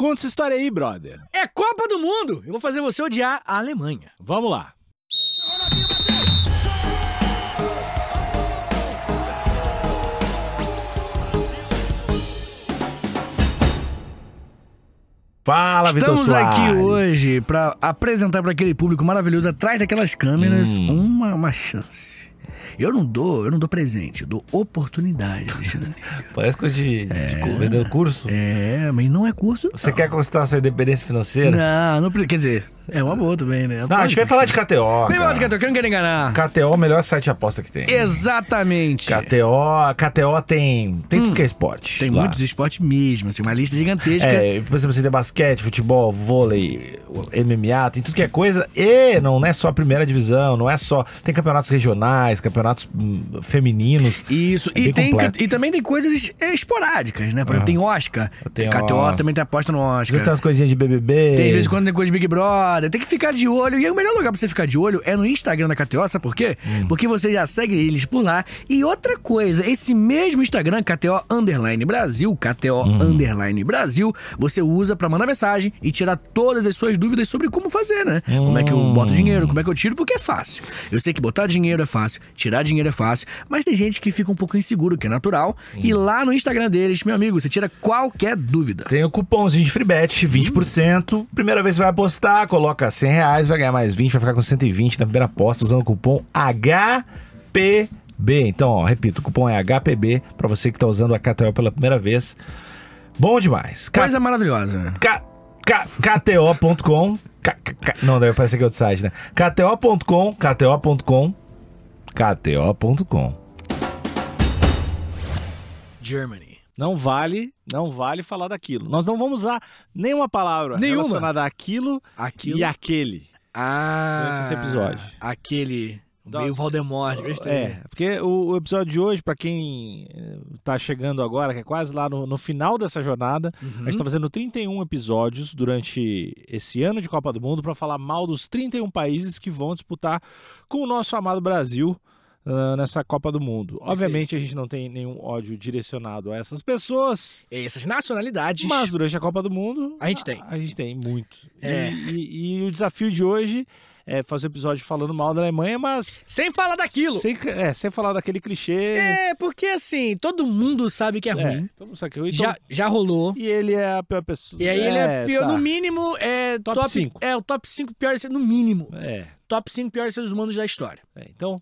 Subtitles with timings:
[0.00, 1.20] Conta essa história aí, brother.
[1.30, 2.42] É Copa do Mundo!
[2.46, 4.10] Eu vou fazer você odiar a Alemanha.
[4.18, 4.72] Vamos lá.
[15.44, 16.58] Fala, Vitor Estamos Soares.
[16.58, 21.00] aqui hoje pra apresentar para aquele público maravilhoso atrás daquelas câmeras Hum.
[21.00, 22.19] uma, uma chance.
[22.78, 25.46] Eu não dou, eu não dou presente, eu dou oportunidade.
[26.34, 28.28] Parece coisa de, de cu- vender curso.
[28.30, 29.68] É, mas não é curso.
[29.72, 31.50] Você quer conquistar sua independência financeira?
[31.56, 32.28] Não, não precisa.
[32.28, 33.86] Quer dizer, é uma boa também, né?
[33.88, 35.08] Não, a gente vai falar de KTO.
[35.08, 36.32] Vem lá de KTO, que eu não quero enganar.
[36.32, 37.90] KTO é o melhor site de aposta que tem.
[37.90, 39.06] Exatamente.
[39.06, 41.96] KTO, KTO tem, tem tudo que é esporte.
[41.96, 41.98] Hum.
[42.08, 42.22] Tem lá.
[42.22, 44.28] muitos esportes mesmo, assim, uma lista gigantesca.
[44.30, 46.98] É, por exemplo, você tem basquete, futebol, vôlei,
[47.34, 48.68] MMA, tem tudo que é coisa.
[48.74, 51.04] E não é só a primeira divisão, não é só.
[51.24, 54.24] Tem campeonatos regionais, campeonatos hum, femininos.
[54.30, 55.42] Isso, É e, tem, completo.
[55.42, 57.44] e também tem coisas esporádicas, né?
[57.44, 57.64] Por exemplo, Aham.
[57.64, 58.30] tem Oscar.
[58.54, 59.16] Tem KTO Oscar.
[59.16, 60.30] também tem aposta no Às vezes tem Oscar.
[60.30, 61.34] umas coisinhas de BBB.
[61.36, 62.79] Tem de vez em quando tem coisa de Big Brother.
[62.88, 63.78] Tem que ficar de olho.
[63.78, 66.22] E o melhor lugar pra você ficar de olho é no Instagram da KTO, sabe
[66.22, 66.56] por quê?
[66.64, 66.86] Hum.
[66.88, 68.44] Porque você já segue eles por lá.
[68.68, 73.02] E outra coisa, esse mesmo Instagram, KTO Underline Brasil, KTO Hum.
[73.02, 77.68] Underline Brasil, você usa pra mandar mensagem e tirar todas as suas dúvidas sobre como
[77.68, 78.22] fazer, né?
[78.26, 78.94] Como é que eu Hum.
[78.94, 80.62] boto dinheiro, como é que eu tiro, porque é fácil.
[80.90, 84.10] Eu sei que botar dinheiro é fácil, tirar dinheiro é fácil, mas tem gente que
[84.10, 85.56] fica um pouco inseguro, que é natural.
[85.74, 85.80] Hum.
[85.82, 88.84] E lá no Instagram deles, meu amigo, você tira qualquer dúvida.
[88.84, 91.26] Tem o cupomzinho de FreeBet, 20%.
[91.34, 92.59] Primeira vez que você vai apostar, coloca
[92.90, 95.84] 100 reais, vai ganhar mais 20, vai ficar com 120 na primeira aposta usando o
[95.84, 97.88] cupom HPB.
[98.48, 101.70] Então, ó, repito, o cupom é HPB pra você que tá usando a KTO pela
[101.72, 102.36] primeira vez.
[103.18, 103.88] Bom demais.
[103.88, 104.92] K- Coisa maravilhosa.
[105.00, 105.22] K-
[105.64, 107.16] K- KTO.com.
[107.42, 109.12] K- K- K- Não, deve parecer que é outro site, né?
[109.34, 111.34] KTO.com, KTO.com,
[112.14, 113.34] KTO.com.
[116.02, 116.49] Germany.
[116.80, 118.88] Não vale, não vale falar daquilo.
[118.88, 119.62] Nós não vamos usar
[119.94, 121.02] nenhuma palavra Nenhuma.
[121.02, 122.58] relacionada àquilo Aquilo.
[122.58, 123.26] e àquele.
[123.52, 125.00] Ah, durante esse episódio.
[125.20, 126.00] Aquele.
[126.24, 126.42] Nossa.
[126.44, 127.52] Meio Voldemort, gostei.
[127.52, 131.64] É, porque o, o episódio de hoje, pra quem eh, tá chegando agora, que é
[131.64, 133.82] quase lá no, no final dessa jornada, Uhum.
[133.82, 137.98] a gente tá fazendo 31 episódios durante esse ano de Copa do Mundo pra falar
[137.98, 140.22] mal dos 31 países que vão disputar
[140.68, 141.96] com o nosso amado Brasil
[142.76, 143.78] nessa Copa do Mundo.
[143.82, 148.64] Obviamente a gente não tem nenhum ódio direcionado a essas pessoas, Essas nacionalidades.
[148.66, 150.42] mas durante a Copa do Mundo A gente tem.
[150.46, 151.36] A, gente tem muito.
[151.60, 151.90] É.
[151.92, 153.66] E, e- e o desafio de hoje
[154.06, 157.16] é fazer episódio falando mal da Alemanha, mas Sem falar daquilo.
[157.16, 158.96] sem, é, sem falar daquele clichê.
[158.96, 161.68] É, porque assim, todo mundo sabe que é, É, ruim.
[161.76, 163.34] todo mundo sabe que é ruim, Já, então- já rolou.
[163.36, 164.60] E ele é a pior pessoa.
[164.60, 165.42] E aí ele é pior.
[165.42, 165.48] tá.
[165.52, 167.18] No mínimo, é Top top, cinco.
[167.22, 168.24] É, o top 5 piores.
[168.24, 168.88] No mínimo.
[168.94, 171.02] É, Top 5 piores seres humanos da história.
[171.14, 171.60] é, Então,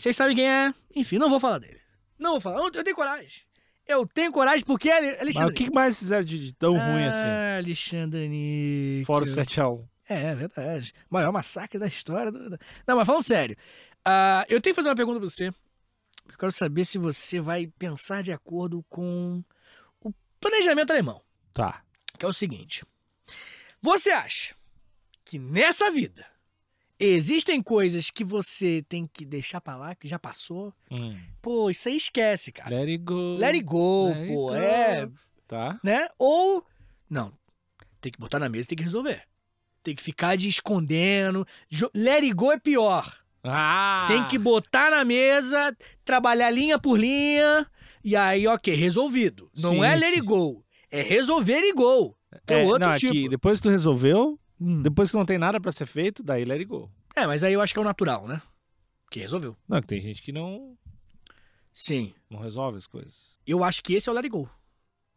[0.00, 0.72] Vocês sabem quem é?
[0.94, 1.78] Enfim, não vou falar dele.
[2.18, 2.56] Não vou falar.
[2.58, 3.42] Eu, eu tenho coragem.
[3.86, 5.50] Eu tenho coragem porque é Alexandre.
[5.50, 7.28] o que mais fizeram de, de tão ruim assim?
[7.28, 9.04] Ah, Alexandre Níquel.
[9.04, 9.86] Fora o 7x1.
[10.08, 10.92] É, é verdade.
[11.10, 12.32] Maior massacre da história.
[12.32, 13.56] do- Não, mas falando sério.
[14.04, 15.48] ah, eu tenho que fazer uma pergunta pra você.
[15.48, 19.44] Eu quero saber se você vai pensar de acordo com
[20.00, 21.20] o planejamento alemão.
[21.52, 21.82] Tá.
[22.18, 22.84] Que é o seguinte.
[23.82, 24.54] Você acha
[25.24, 26.24] que nessa vida
[27.00, 30.72] existem coisas que você tem que deixar pra lá, que já passou?
[30.90, 31.16] Hum.
[31.40, 32.70] Pô, isso aí esquece, cara.
[32.76, 33.36] Let it go.
[33.38, 34.34] Let it go, Let it pô.
[34.48, 34.54] go.
[34.54, 35.08] É,
[35.48, 35.80] Tá.
[35.82, 36.08] né?
[36.18, 36.64] Ou,
[37.08, 37.32] não,
[38.00, 39.22] tem que botar na mesa e tem que resolver.
[39.82, 41.46] Tem que ficar de escondendo.
[41.94, 43.12] Let it go é pior.
[43.42, 44.04] Ah!
[44.06, 45.74] Tem que botar na mesa,
[46.04, 47.66] trabalhar linha por linha,
[48.04, 49.50] e aí, ok, resolvido.
[49.56, 50.16] Não Sim, é let sim.
[50.16, 52.14] it go, é resolver e go.
[52.46, 53.12] É, É, outro não, é tipo.
[53.12, 54.82] que depois que tu resolveu, Hum.
[54.82, 56.90] depois que não tem nada pra ser feito, daí let it go.
[57.16, 58.40] É, mas aí eu acho que é o natural, né?
[59.10, 59.56] Que resolveu.
[59.68, 60.76] Não, é que tem gente que não,
[61.72, 62.14] Sim.
[62.28, 63.14] não resolve as coisas.
[63.46, 64.48] Eu acho que esse é o let it go.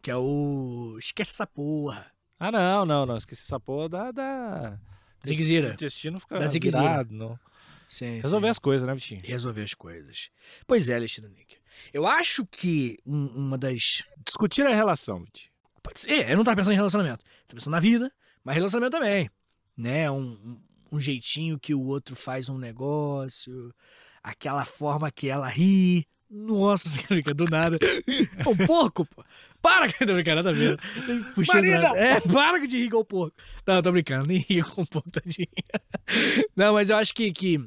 [0.02, 0.96] Que é o.
[1.00, 2.12] Esquece essa porra.
[2.40, 3.18] Ah, não, não, não.
[3.18, 4.12] Esqueci essa porra da.
[4.12, 4.80] da...
[5.26, 5.70] Ziquezira.
[5.70, 7.14] O intestino fica Da virado.
[7.14, 7.40] Não.
[7.88, 8.52] Sim, Resolver sim.
[8.52, 9.22] as coisas, né, Vitinho?
[9.24, 10.30] Resolver as coisas.
[10.66, 11.58] Pois é, Alexandre Nick.
[11.94, 14.04] Eu acho que um- uma das.
[14.26, 15.52] Discutir a relação, Vitinho.
[15.82, 17.24] Pode ser, eu não tava pensando em relacionamento.
[17.48, 18.12] Tô pensando na vida,
[18.44, 19.30] mas relacionamento também.
[19.76, 20.10] Né?
[20.10, 20.60] Um,
[20.92, 23.74] um, jeitinho que o outro faz um negócio,
[24.22, 26.08] aquela forma que ela ri.
[26.30, 27.78] Nossa senhora, do nada.
[28.38, 29.24] É um porco, pô.
[29.62, 30.78] Para com a brincar, nada a ver.
[31.34, 31.64] Puxando.
[31.66, 33.36] É, para de rir com o porco.
[33.66, 35.48] Não, tô brincando, nem rio com o porco, tadinho.
[36.56, 37.66] Não, mas eu acho que, que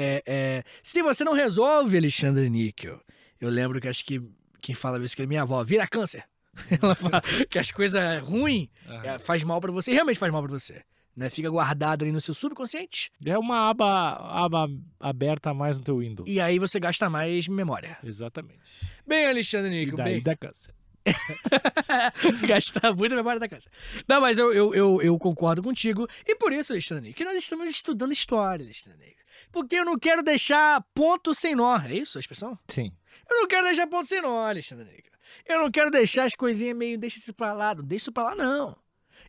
[0.00, 3.00] é, é, se você não resolve, Alexandre Níquel,
[3.40, 4.22] eu lembro que acho que
[4.60, 6.24] quem fala isso que é minha avó, vira câncer.
[6.82, 7.20] Ela fala
[7.50, 8.68] que as coisas ruins
[9.04, 10.82] é, faz mal pra você, realmente faz mal pra você.
[11.18, 11.28] Né?
[11.30, 14.68] Fica guardado ali no seu subconsciente É uma aba, aba
[15.00, 16.28] aberta a mais no teu Windows.
[16.28, 17.98] e aí você gasta mais memória.
[18.04, 18.60] Exatamente.
[19.04, 20.22] Bem, Alexandre E Níquel, daí bem.
[20.22, 20.72] dá câncer.
[22.46, 23.68] Gastar muita memória da casa.
[24.06, 26.06] Não, mas eu, eu, eu, eu concordo contigo.
[26.26, 29.16] E por isso, Alexandre, que nós estamos estudando história, Alexandre.
[29.50, 31.78] Porque eu não quero deixar ponto sem nó.
[31.78, 32.58] É isso a expressão?
[32.68, 32.92] Sim.
[33.30, 35.02] Eu não quero deixar ponto sem nó, Alexandre.
[35.46, 36.98] Eu não quero deixar as coisinhas meio.
[36.98, 37.74] Deixa isso pra lá.
[37.74, 38.76] Não deixa isso pra lá, não.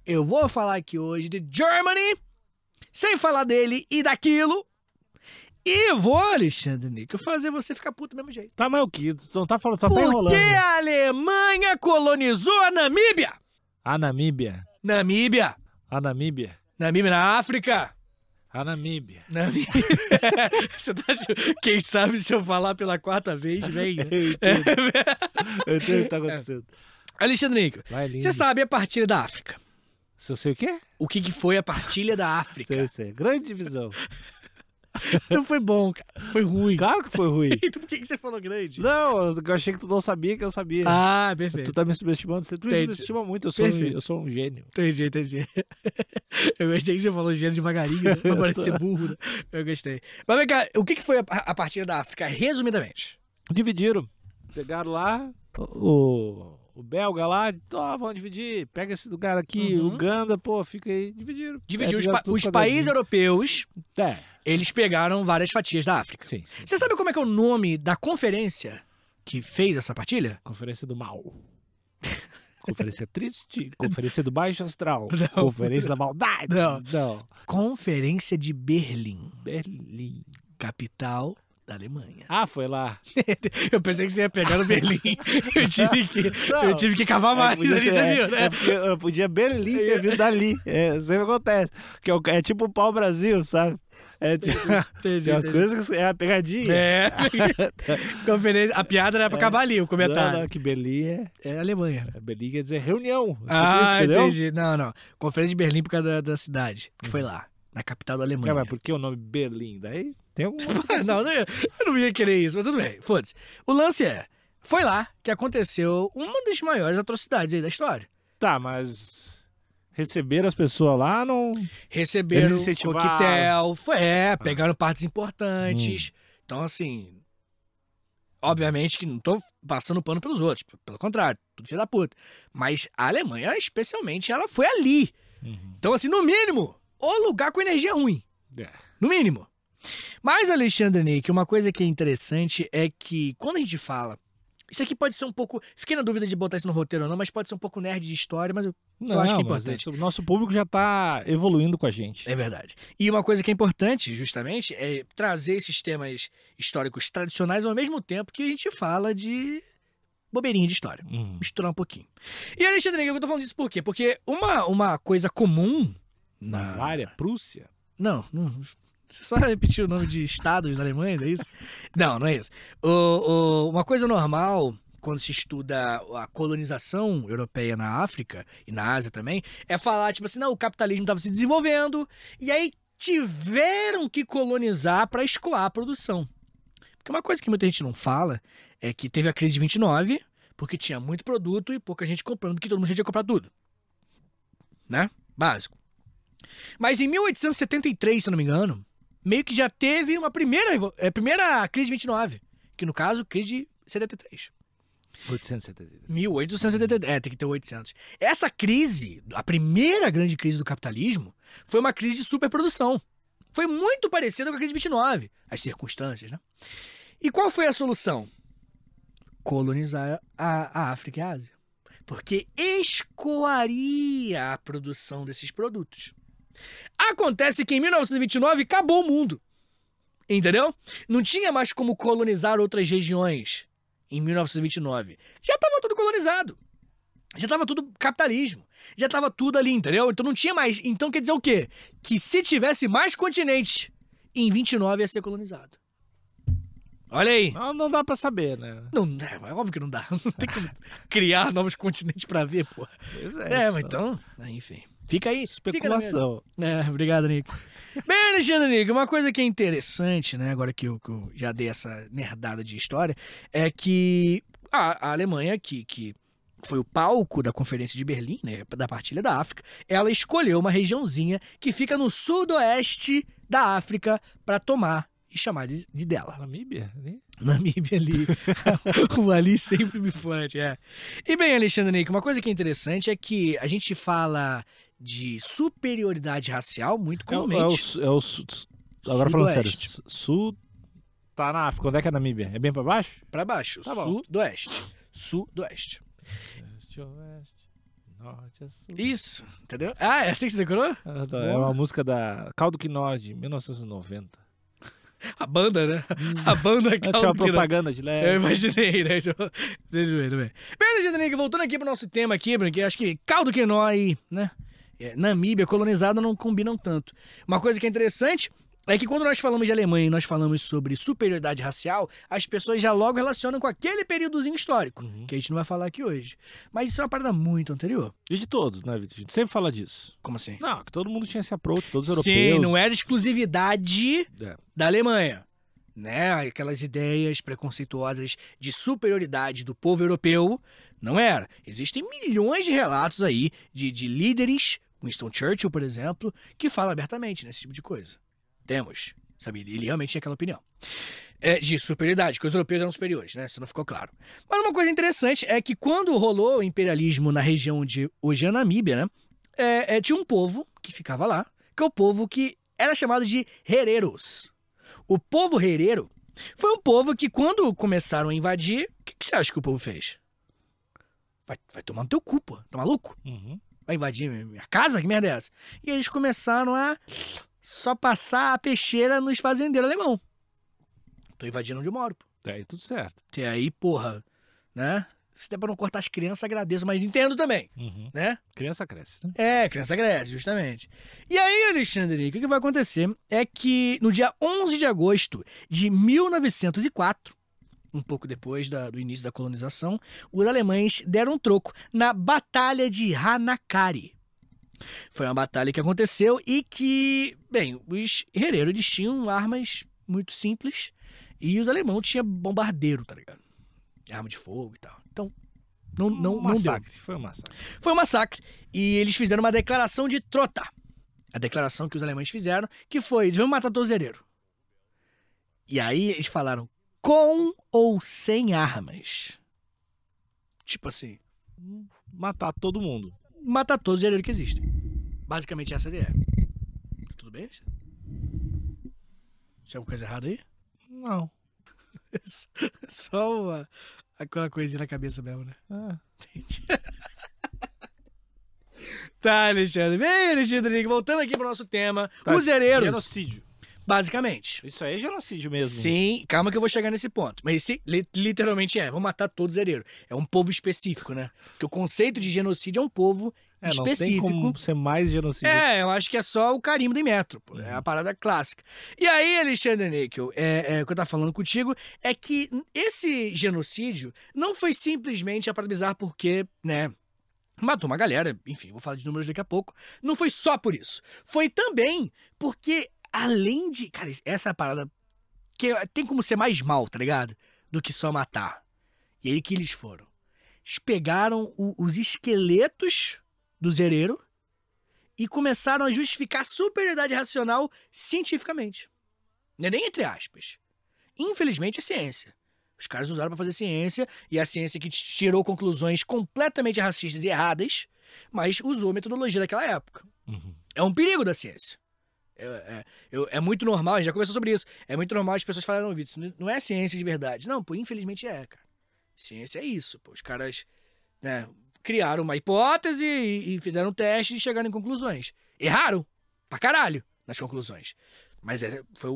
[0.06, 2.16] Eu vou falar aqui hoje de Germany,
[2.92, 4.66] sem falar dele e daquilo.
[5.66, 8.52] E vou, Alexandre Nico, fazer você ficar puto do mesmo jeito.
[8.56, 9.14] Tá, mas o que?
[9.14, 10.30] Tu não tá falando, só tá Por enrolando.
[10.30, 13.34] que a Alemanha colonizou a Namíbia?
[13.84, 14.66] A Namíbia.
[14.84, 15.56] Namíbia.
[15.92, 16.58] A Namíbia.
[16.80, 17.94] Namíbia na África.
[18.52, 19.24] A Namíbia.
[19.30, 19.68] Namíbia.
[20.76, 21.04] Você tá
[21.62, 23.98] Quem sabe se eu falar pela quarta vez, vem.
[23.98, 24.04] né?
[24.12, 24.64] Eu entendo.
[25.68, 26.64] Eu entendo o que tá acontecendo.
[27.20, 27.80] Alexandre Nico,
[28.18, 29.60] você sabe a partilha da África.
[30.20, 30.78] Se eu sei o quê?
[31.00, 32.76] O que, que foi a partilha da África?
[32.76, 33.14] Sei, sei.
[33.14, 33.90] Grande divisão.
[35.30, 36.30] Não foi bom, cara.
[36.34, 36.76] Foi ruim.
[36.76, 37.50] Claro que foi ruim.
[37.64, 38.82] Então por que, que você falou grande?
[38.82, 40.84] Não, eu achei que tu não sabia que eu sabia.
[40.86, 41.72] Ah, tu perfeito.
[41.72, 42.44] tá me subestimando.
[42.46, 43.48] Você tu me subestima muito.
[43.48, 44.66] Eu sou, um- eu sou um gênio.
[44.68, 45.48] Entendi, entendi.
[46.60, 48.18] Eu gostei que você falou gênero devagarinho, né?
[48.26, 48.80] Eu parecer sou.
[48.80, 49.08] burro.
[49.08, 49.16] Né?
[49.54, 50.02] Eu gostei.
[50.28, 53.18] Mas vem cá, o que, que foi a, a partilha da África, resumidamente?
[53.50, 54.06] Dividiram.
[54.54, 58.68] Pegaram lá o, o belga lá, ó, vamos dividir.
[58.68, 59.88] Pega esse lugar aqui, Uhum.
[59.94, 61.12] Uganda, pô, fica aí.
[61.12, 61.62] Dividiram.
[61.68, 62.52] Dividiu É, os, pa- os quadradinho.
[62.52, 63.66] países europeus,
[63.98, 66.26] É, eles pegaram várias fatias da África.
[66.26, 66.64] sim, sim.
[66.66, 68.82] Você sabe como é que é o nome da conferência
[69.26, 70.40] que fez essa partilha?
[70.44, 71.22] Conferência do mal.
[72.62, 75.44] Conferência triste, conferência do baixo astral, Não.
[75.46, 76.54] conferência da maldade.
[76.54, 76.80] Não.
[76.92, 77.20] Não.
[77.46, 80.24] Conferência de Berlim, Berlim.
[80.58, 81.36] capital
[81.70, 82.26] da Alemanha.
[82.28, 82.98] Ah, foi lá.
[83.72, 85.00] Eu pensei que você ia pegar no Berlim.
[85.56, 86.64] Eu tive que, Não.
[86.64, 88.46] eu tive que cavar É, mais ali, você é, viu, né?
[88.46, 90.56] é porque eu podia Berlim ter vindo dali.
[90.66, 91.72] É, sempre acontece.
[92.02, 93.78] Que é, é tipo o pau Brasil, sabe?
[94.20, 94.58] É tipo.
[95.00, 96.74] Entendi, as coisas que é a pegadinha.
[96.74, 97.12] É.
[98.26, 100.40] Conferência, a piada era pra acabar ali, o Não, comentário.
[100.40, 101.26] não, que Berlim é.
[101.44, 102.08] É Alemanha.
[102.22, 103.38] Berlim quer dizer reunião.
[103.48, 104.52] Ah, isso, entendi.
[104.52, 104.94] Não, não.
[105.20, 106.92] Conferência de Berlim por causa da, da cidade.
[107.02, 107.46] Que foi lá,
[107.80, 108.56] na capital da Cara, Alemanha.
[108.56, 109.80] mas por que o nome Berlim?
[109.80, 110.46] Daí tem.
[110.90, 111.46] Ah, não, eu
[111.86, 113.00] não ia querer isso, mas tudo bem.
[113.02, 113.34] Foda-se.
[113.66, 114.26] O lance é,
[114.60, 118.08] foi lá que aconteceu uma das maiores atrocidades aí da história.
[118.38, 119.40] Tá, mas.
[119.92, 121.52] Receber as pessoas lá não.
[121.90, 126.12] Receberam coquetel, foi, é, pegaram partes importantes.
[126.46, 127.22] Então, assim,
[128.42, 132.16] obviamente que não tô passando pano pelos outros, pelo contrário, tudo filho da puta.
[132.54, 135.14] Mas a Alemanha, especialmente, ela foi ali.
[135.78, 138.24] Então, assim, no mínimo, o lugar com energia ruim.
[138.58, 138.70] É.
[139.00, 139.48] No mínimo.
[140.22, 144.18] Mas, Alexandre Nick, uma coisa que é interessante é que quando a gente fala.
[144.72, 145.60] Isso aqui pode ser um pouco.
[145.76, 147.82] Fiquei na dúvida de botar isso no roteiro ou não, mas pode ser um pouco
[147.82, 149.80] nerd de história, mas eu, eu acho que é importante.
[149.80, 152.30] isso- O nosso público já tá evoluindo com a gente.
[152.30, 152.76] É verdade.
[153.00, 158.00] E uma coisa que é importante, justamente, é trazer esses temas históricos tradicionais ao mesmo
[158.00, 159.64] tempo que a gente fala de
[160.32, 161.04] bobeirinha de história.
[161.10, 161.38] Uhum.
[161.40, 162.06] Misturar um pouquinho.
[162.56, 163.82] E, Alexandre Nick, eu tô falando disso por quê?
[163.82, 165.92] Porque uma, uma coisa comum.
[166.42, 167.70] Bavária, Prússia.
[167.98, 168.56] Não, não.
[169.10, 171.44] Você só repetiu o nome de estados alemães, é isso?
[171.98, 172.52] Não, não é isso.
[172.82, 178.94] O, o- uma coisa normal, quando se estuda a colonização europeia na África e na
[178.94, 182.08] Ásia também, é falar, tipo assim, não, o capitalismo estava se desenvolvendo,
[182.40, 186.30] e aí tiveram que colonizar para escoar a produção.
[186.98, 188.40] Porque uma coisa que muita gente não fala
[188.80, 190.22] é que teve a crise de 29,
[190.56, 193.52] porque tinha muito produto e pouca gente comprando, porque todo mundo já tinha comprado tudo.
[194.88, 195.10] Né?
[195.36, 195.79] Básico.
[196.78, 198.86] Mas em 1873, se não me engano,
[199.24, 202.42] meio que já teve uma primeira, é, primeira crise de 29.
[202.76, 204.52] Que no caso, crise de 73.
[205.28, 206.08] 873.
[206.08, 207.12] 1873.
[207.12, 207.94] É, tem que ter 800.
[208.20, 213.02] Essa crise, a primeira grande crise do capitalismo, foi uma crise de superprodução.
[213.52, 215.32] Foi muito parecida com a crise de 29.
[215.50, 216.40] As circunstâncias, né?
[217.22, 218.30] E qual foi a solução?
[219.44, 221.54] Colonizar a, a África e a Ásia.
[222.06, 226.14] Porque escoaria a produção desses produtos.
[226.98, 229.42] Acontece que em 1929 acabou o mundo.
[230.28, 230.74] Entendeu?
[231.08, 233.68] Não tinha mais como colonizar outras regiões
[234.12, 235.18] em 1929.
[235.42, 236.58] Já estava tudo colonizado.
[237.36, 238.66] Já estava tudo capitalismo.
[238.98, 240.10] Já estava tudo ali, entendeu?
[240.10, 240.80] Então não tinha mais.
[240.84, 241.68] Então quer dizer o quê?
[242.02, 243.92] Que se tivesse mais continentes,
[244.36, 245.78] em 29 ia ser colonizado.
[247.12, 247.52] Olha aí.
[247.52, 248.84] Não, não dá pra saber, né?
[248.94, 250.06] Não, é, é óbvio que não dá.
[250.12, 250.70] Não tem como
[251.10, 252.88] criar novos continentes pra ver, pô.
[253.14, 254.84] Pois É, mas então, né, enfim.
[255.10, 255.48] Fica aí.
[255.48, 255.70] Fica.
[255.70, 256.44] Especulação.
[256.58, 257.58] É, obrigado, Nico.
[258.08, 261.52] Bem, Alexandre Nico, uma coisa que é interessante, né, agora que eu, que eu já
[261.52, 263.16] dei essa nerdada de história,
[263.52, 266.14] é que a, a Alemanha, que, que
[266.64, 270.70] foi o palco da Conferência de Berlim, né, da partilha da África, ela escolheu uma
[270.70, 276.36] regiãozinha que fica no sudoeste da África para tomar e chamar de, de dela.
[276.40, 276.92] Namíbia?
[276.96, 277.20] ali?
[277.40, 278.28] Namíbia ali.
[279.18, 280.78] o ali sempre me fode, é.
[281.26, 284.64] E bem, Alexandre Nick, uma coisa que é interessante é que a gente fala
[285.00, 288.00] de superioridade racial muito É, o- comumente.
[288.02, 289.72] é o, é o agora falando sério,
[290.08, 290.56] sul
[291.36, 291.88] tá na África.
[291.88, 292.52] Onde é que é a Namíbia?
[292.54, 293.22] É bem pra baixo?
[293.32, 294.84] Pra baixo, Tá sudoeste.
[295.12, 296.02] Sudoeste.
[296.74, 297.56] Leste, oeste,
[298.20, 298.96] norte, a sul.
[298.98, 299.94] Isso, entendeu?
[300.00, 300.96] Ah, é assim que você decorou?
[301.06, 304.38] Ah, tá, É uma música da Caldo que Nord, 1990.
[305.38, 306.04] A banda, né?
[306.46, 308.36] A banda Ah, Tinha Caldo uma que propaganda de Eu leve.
[308.46, 309.10] imaginei, né?
[309.10, 309.46] Deixa eu
[309.92, 310.38] eu ver, eu.
[310.38, 310.52] Bem,
[310.94, 314.50] Alexandre Nick, voltando aqui pro nosso tema aqui, porque acho que caldo quinó e, né?
[315.00, 317.14] É, Namíbia colonizada não combinam tanto.
[317.48, 318.50] Uma coisa que é interessante
[318.88, 322.82] é que quando nós falamos de Alemanha e nós falamos sobre superioridade racial, as pessoas
[322.82, 325.28] já logo relacionam com aquele períodozinho histórico, Uhum.
[325.28, 326.36] que a gente não vai falar aqui hoje.
[326.72, 328.14] Mas isso é uma parada muito anterior.
[328.32, 329.16] E de todos, né, Vitor?
[329.18, 330.18] A gente sempre fala disso.
[330.24, 330.58] Como assim?
[330.60, 332.56] Não, que todo mundo tinha esse approach, todos os europeus.
[332.56, 334.56] Sim, não era exclusividade É.
[334.76, 335.44] da Alemanha.
[335.96, 336.32] Né?
[336.48, 340.60] Aquelas ideias preconceituosas de superioridade do povo europeu.
[341.02, 341.48] Não era.
[341.68, 347.46] Existem milhões de relatos aí de, de líderes, Winston Churchill, por exemplo, que fala abertamente
[347.46, 348.18] nesse tipo de coisa.
[348.66, 349.14] Temos.
[349.38, 349.62] Sabe?
[349.62, 350.60] Ele realmente tinha aquela opinião.
[351.42, 353.46] É, de superioridade, que os europeus eram superiores, né?
[353.46, 354.12] Isso não ficou claro.
[354.50, 358.50] Mas uma coisa interessante é que quando rolou o imperialismo na região de hoje é
[358.50, 359.10] a Namíbia, né?
[359.58, 363.26] É, é, tinha um povo que ficava lá, que é o povo que era chamado
[363.26, 364.52] de hereros.
[365.08, 366.12] O povo herero
[366.58, 369.62] foi um povo que, quando começaram a invadir, o que, que você acha que o
[369.62, 370.18] povo fez?
[371.48, 372.58] Vai, vai tomar no teu cu, pô.
[372.70, 373.18] Tá maluco?
[373.26, 373.60] Uhum.
[373.90, 375.02] Vai invadir minha casa?
[375.02, 375.50] Que merda é essa?
[375.84, 376.96] E eles começaram a
[377.60, 380.22] só passar a peixeira nos fazendeiros alemão.
[381.40, 382.24] Tô invadindo onde eu moro, pô.
[382.44, 383.24] Tá aí tudo certo.
[383.36, 384.24] E aí, porra,
[384.76, 385.08] né?
[385.34, 388.12] Se der pra não cortar as crianças, agradeço, mas entendo também, Uhum.
[388.14, 388.38] né?
[388.54, 389.32] Criança cresce, né?
[389.34, 390.88] É, criança cresce, justamente.
[391.28, 395.44] E aí, Alexandre, o que, que vai acontecer é que no dia 11 de agosto
[395.68, 397.34] de 1904,
[397.94, 400.00] um pouco depois da- do início da colonização,
[400.32, 404.16] os alemães deram um troco na Batalha de Hanakari.
[405.12, 410.94] Foi uma batalha que aconteceu e que, bem, os herreiros tinham armas muito simples
[411.42, 413.40] e os alemães tinham bombardeiro, tá ligado?
[414.10, 415.02] Arma de fogo e tal.
[415.12, 415.32] Então,
[415.98, 416.42] não, não, um não deu.
[416.72, 416.92] massacre.
[417.00, 417.56] Foi um massacre.
[417.82, 418.42] Foi um massacre.
[418.74, 420.64] E eles fizeram uma declaração de trota.
[421.34, 424.22] A declaração que os alemães fizeram, que foi: vamos matar todos os herreiros.
[425.68, 426.68] E aí eles falaram:
[427.02, 429.40] com ou sem armas.
[430.66, 431.18] Tipo assim,
[432.12, 433.14] Matar todo mundo.
[433.42, 434.64] matar todos os herreiros que existem.
[435.28, 436.14] Basicamente essa é ideia.
[437.18, 437.48] Tudo bem?
[437.48, 437.64] Tinha
[439.80, 440.40] alguma coisa errada aí?
[440.90, 441.30] Não.
[442.90, 443.70] Só uma,
[444.18, 445.56] aquela coisinha na cabeça mesmo, né?
[445.70, 445.98] Ah,
[446.36, 446.66] Entendi.
[449.22, 449.98] tá, Alexandre.
[449.98, 452.10] Bem, Alexandre, voltando aqui pro nosso tema.
[452.24, 452.36] tá.
[452.36, 453.44] Os herreiros, Genocídio.
[453.90, 454.66] Basicamente.
[454.66, 455.70] Isso aí é genocídio mesmo.
[455.82, 457.42] Sim, calma que eu vou chegar nesse ponto.
[457.44, 459.84] Mas esse li- literalmente é, vamos matar todos os herreiros.
[460.10, 461.30] É um povo específico, né?
[461.52, 464.28] Porque o conceito de genocídio é um povo É, não tem específico.
[464.28, 465.50] como ser mais genocídio.
[465.54, 467.60] É, eu acho que é só o carimbo do metro, pô.
[467.60, 468.64] É a parada clássica.
[468.98, 473.36] E aí, Alexandre Níquel, é, é, o que eu tava falando contigo é que esse
[473.36, 476.90] genocídio não foi simplesmente a paralisar porque, né,
[477.62, 479.74] matou uma galera, enfim, vou falar de números daqui a pouco.
[480.02, 481.02] Não foi só por isso.
[481.26, 483.90] Foi também porque, além de.
[483.90, 484.90] Cara, essa é a parada
[485.58, 487.36] que tem como ser mais mal, tá ligado?
[487.72, 488.64] Do que só matar.
[489.24, 490.08] E aí que eles foram?
[490.66, 493.20] Eles pegaram o- os esqueletos
[493.60, 494.18] dos herreiros
[495.18, 498.90] e começaram a justificar a superioridade racional cientificamente.
[499.58, 500.58] Não é nem entre aspas.
[501.18, 502.34] Infelizmente é ciência.
[502.80, 507.28] Os caras usaram pra fazer ciência, e a ciência que tirou conclusões completamente racistas e
[507.28, 507.88] erradas,
[508.32, 510.08] mas usou a metodologia daquela época.
[510.26, 510.56] Uhum.
[510.74, 511.78] É um perigo da ciência.
[512.40, 514.66] É, é- é muito normal, a gente já conversou sobre isso.
[514.88, 517.48] É muito normal as pessoas falarem, não, Vitor, isso não é ciência de verdade.
[517.48, 518.64] Não, pô, infelizmente é, cara.
[519.16, 520.12] Ciência é isso, pô.
[520.12, 520.66] Os caras
[521.22, 521.48] né,
[521.84, 525.34] criaram uma hipótese e, e fizeram testes e chegaram em conclusões.
[525.60, 526.06] Erraram
[526.48, 527.96] pra caralho nas conclusões.
[528.42, 529.12] Mas é, foi,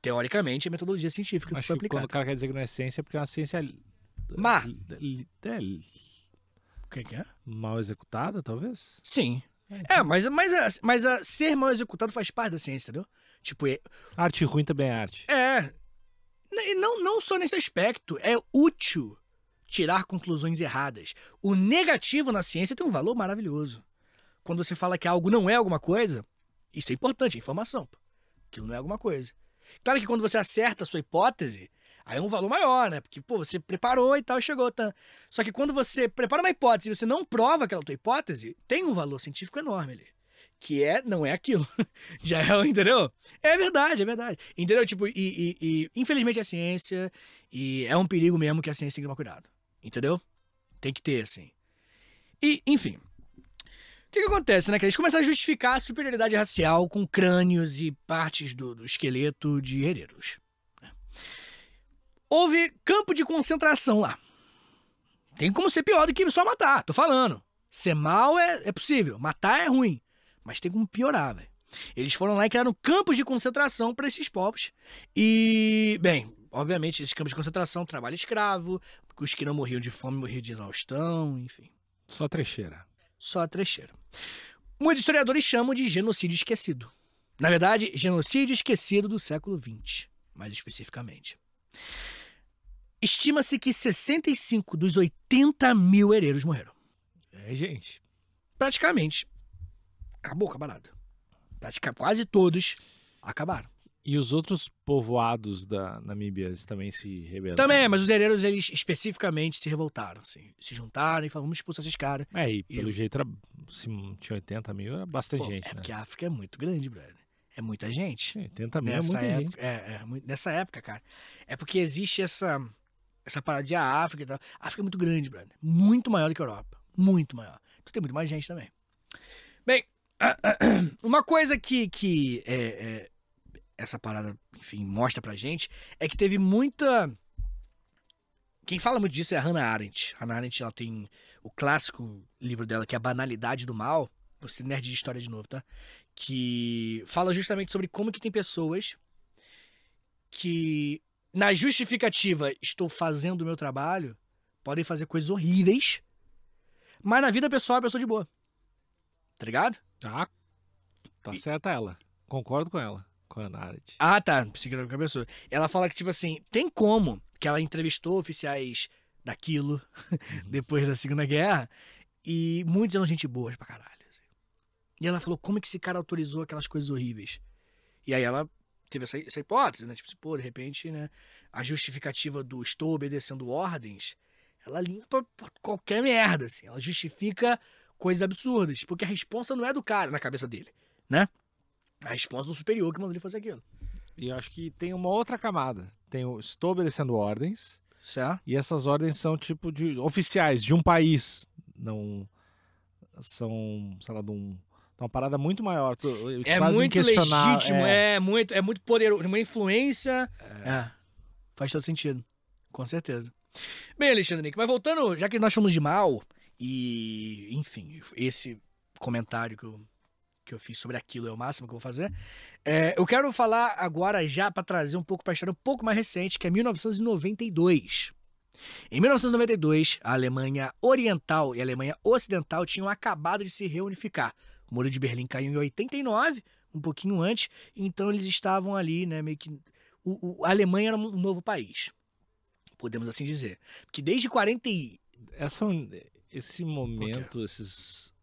[0.00, 2.06] teoricamente, a metodologia científica que Acho foi que quando aplicada.
[2.06, 3.60] o cara quer dizer que não é ciência, é porque é uma ciência.
[4.36, 4.62] Má.
[4.62, 5.58] É,
[6.84, 7.24] O que, que é?
[7.44, 9.00] mal executada, talvez?
[9.02, 9.42] Sim.
[9.88, 13.06] É, mas, mas, a- mas a ser mal executado faz parte da ciência, entendeu?
[13.42, 13.78] Tipo, é,
[14.16, 15.24] Arte ruim também é arte.
[15.30, 15.72] É.
[16.52, 18.16] E não, não só nesse aspecto.
[18.20, 19.16] É útil
[19.66, 21.14] tirar conclusões erradas.
[21.42, 23.84] O negativo na ciência tem um valor maravilhoso.
[24.42, 26.24] Quando você fala que algo não é alguma coisa,
[26.72, 27.88] isso é importante, é informação.
[28.48, 29.32] Aquilo não é alguma coisa.
[29.82, 31.68] Claro que quando você acerta a sua hipótese,
[32.06, 33.00] aí é um valor maior, né?
[33.00, 34.70] Porque, pô, você preparou e tal, chegou.
[34.72, 34.94] Tá?
[35.28, 38.84] Só que quando você prepara uma hipótese e você não prova aquela tua hipótese, tem
[38.84, 40.06] um valor científico enorme ali.
[40.58, 41.66] que é, não é aquilo.
[42.22, 43.12] Já é, entendeu?
[43.42, 44.38] É verdade, é verdade.
[44.56, 44.86] Entendeu?
[44.86, 47.12] Tipo, e, e- e, infelizmente é ciência
[47.52, 49.48] e é um perigo mesmo que a ciência tem que tomar cuidado.
[49.84, 50.18] Entendeu?
[50.80, 51.50] Tem que ter, assim.
[52.42, 52.96] E, enfim.
[52.96, 54.78] O que, que acontece, né?
[54.78, 59.60] Que eles começaram a justificar a superioridade racial com crânios e partes do, do esqueleto
[59.60, 60.38] de herreiros.
[62.28, 64.18] Houve campo de concentração lá.
[65.36, 67.42] Tem como ser pior do que só matar, tô falando.
[67.68, 70.00] Ser mal é, é possível, matar é ruim.
[70.42, 71.48] Mas tem como piorar, velho.
[71.94, 74.72] Eles foram lá e criaram campos de concentração para esses povos.
[75.14, 78.80] E, bem, obviamente, esses campos de concentração, trabalho escravo,
[79.18, 81.70] os que não morriam de fome morriam de exaustão, enfim.
[82.06, 82.86] Só trecheira.
[83.18, 83.92] Só trecheira.
[84.78, 86.90] Muitos historiadores chamam de genocídio esquecido.
[87.38, 91.38] Na verdade, genocídio esquecido do século XX, mais especificamente.
[93.10, 96.72] Estima-se que 65 dos 80 mil herreiros morreram.
[97.32, 98.02] É, gente.
[98.58, 99.24] Praticamente.
[100.20, 100.90] Acabou com a parada.
[101.60, 102.74] Pratica- quase todos
[103.22, 103.70] acabaram.
[104.04, 107.56] E os outros povoados da Namíbia também se rebelaram?
[107.56, 110.52] Também, mas os herreiros, eles especificamente se revoltaram, assim.
[110.60, 112.26] Se juntaram e falaram, vamos expulsar esses caras.
[112.34, 113.28] É, e pelo E- jeito era,
[113.68, 113.86] se
[114.18, 115.74] tinha 80 mil, era bastante Pô, gente, é né?
[115.74, 117.14] porque a África é muito grande, brother.
[117.56, 118.32] É muita gente.
[118.32, 119.46] Sim, 80 mil nessa é muita gente.
[119.60, 121.02] época, é, é, muito- nessa época, cara.
[121.46, 122.60] É porque existe essa
[123.26, 124.38] essa parada de África e tal.
[124.60, 125.56] A África é muito grande, brother.
[125.60, 126.80] Muito maior do que a Europa.
[126.96, 127.60] Muito maior.
[127.80, 128.70] Então tem muito mais gente também.
[129.66, 129.84] Bem,
[131.02, 133.10] uma coisa que, que é, é,
[133.76, 135.68] essa parada, enfim, mostra pra gente
[135.98, 137.12] é que teve muita.
[138.64, 140.16] Quem fala muito disso é a Hannah Arendt.
[140.18, 141.08] Hannah Arendt ela tem
[141.42, 144.10] o clássico livro dela, que é A Banalidade do Mal.
[144.40, 145.62] Você nerd de história de novo, tá?
[146.14, 148.96] Que fala justamente sobre como que tem pessoas
[150.30, 151.00] que,
[151.36, 154.16] na justificativa, estou fazendo o meu trabalho,
[154.64, 156.00] podem fazer coisas horríveis,
[157.02, 158.26] mas na vida pessoal é pessoa de boa.
[159.36, 159.78] Tá ligado?
[160.02, 160.26] Ah,
[161.22, 161.98] tá certa ela.
[162.26, 163.96] Concordo com ela, com a Naret.
[163.98, 164.46] Ah, tá.
[164.46, 165.26] Que era qualquer pessoa.
[165.50, 168.88] Ela fala que, tipo assim, tem como que ela entrevistou oficiais
[169.22, 169.78] daquilo
[170.48, 171.68] depois da Segunda Guerra
[172.24, 174.06] e muitos eram gente boas pra caralho.
[174.08, 174.22] assim.
[175.02, 177.42] E ela falou como que esse cara autorizou aquelas coisas horríveis.
[178.06, 178.48] E aí ela
[178.88, 179.94] teve essa, essa hipótese, né?
[179.94, 181.08] Tipo, assim, pô, de repente, né?
[181.52, 184.16] A justificativa do estou obedecendo ordens,
[184.66, 185.24] ela limpa
[185.62, 186.66] qualquer merda, assim.
[186.66, 187.58] Ela justifica
[187.98, 190.72] coisas absurdas, porque a responsa não é do cara na cabeça dele,
[191.08, 191.28] né?
[192.04, 193.62] A resposta do superior que mandou ele fazer aquilo.
[194.16, 195.92] E eu acho que tem uma outra camada.
[196.10, 198.40] Tem o estou obedecendo ordens, Certo?
[198.46, 201.46] e essas ordens são tipo de oficiais de um país.
[201.74, 202.28] Não
[203.20, 204.58] são, sei lá, de, um,
[204.96, 205.94] de uma parada muito maior.
[205.96, 206.08] tu-
[206.44, 208.14] É quase muito legítimo, é.
[208.14, 208.20] é.
[208.20, 210.30] muito, é muito poderoso, uma influência.
[210.64, 210.90] É.
[211.54, 212.24] Faz todo sentido.
[212.72, 213.32] Com certeza.
[213.98, 216.22] Bem, Alexandre Nick, mas voltando, já que nós falamos de mal,
[216.60, 218.58] e, enfim, esse
[218.98, 219.80] comentário que eu,
[220.44, 222.12] que eu fiz sobre aquilo é o máximo que eu vou fazer.
[222.64, 225.84] é, eu quero falar agora já para trazer um pouco para a história um pouco
[225.84, 228.12] mais recente, que é 1992.
[228.90, 234.34] Em 1992, a Alemanha Oriental e a Alemanha Ocidental tinham acabado de se reunificar.
[234.70, 236.42] O Muro de Berlim caiu em 89,
[236.74, 239.48] um pouquinho antes, então eles estavam ali, né, meio que
[240.04, 241.90] o, o- a Alemanha era um novo país.
[242.78, 243.58] Podemos assim dizer.
[243.86, 245.00] Porque desde 40 e...
[245.32, 245.64] Essa,
[246.32, 248.14] esse momento, esses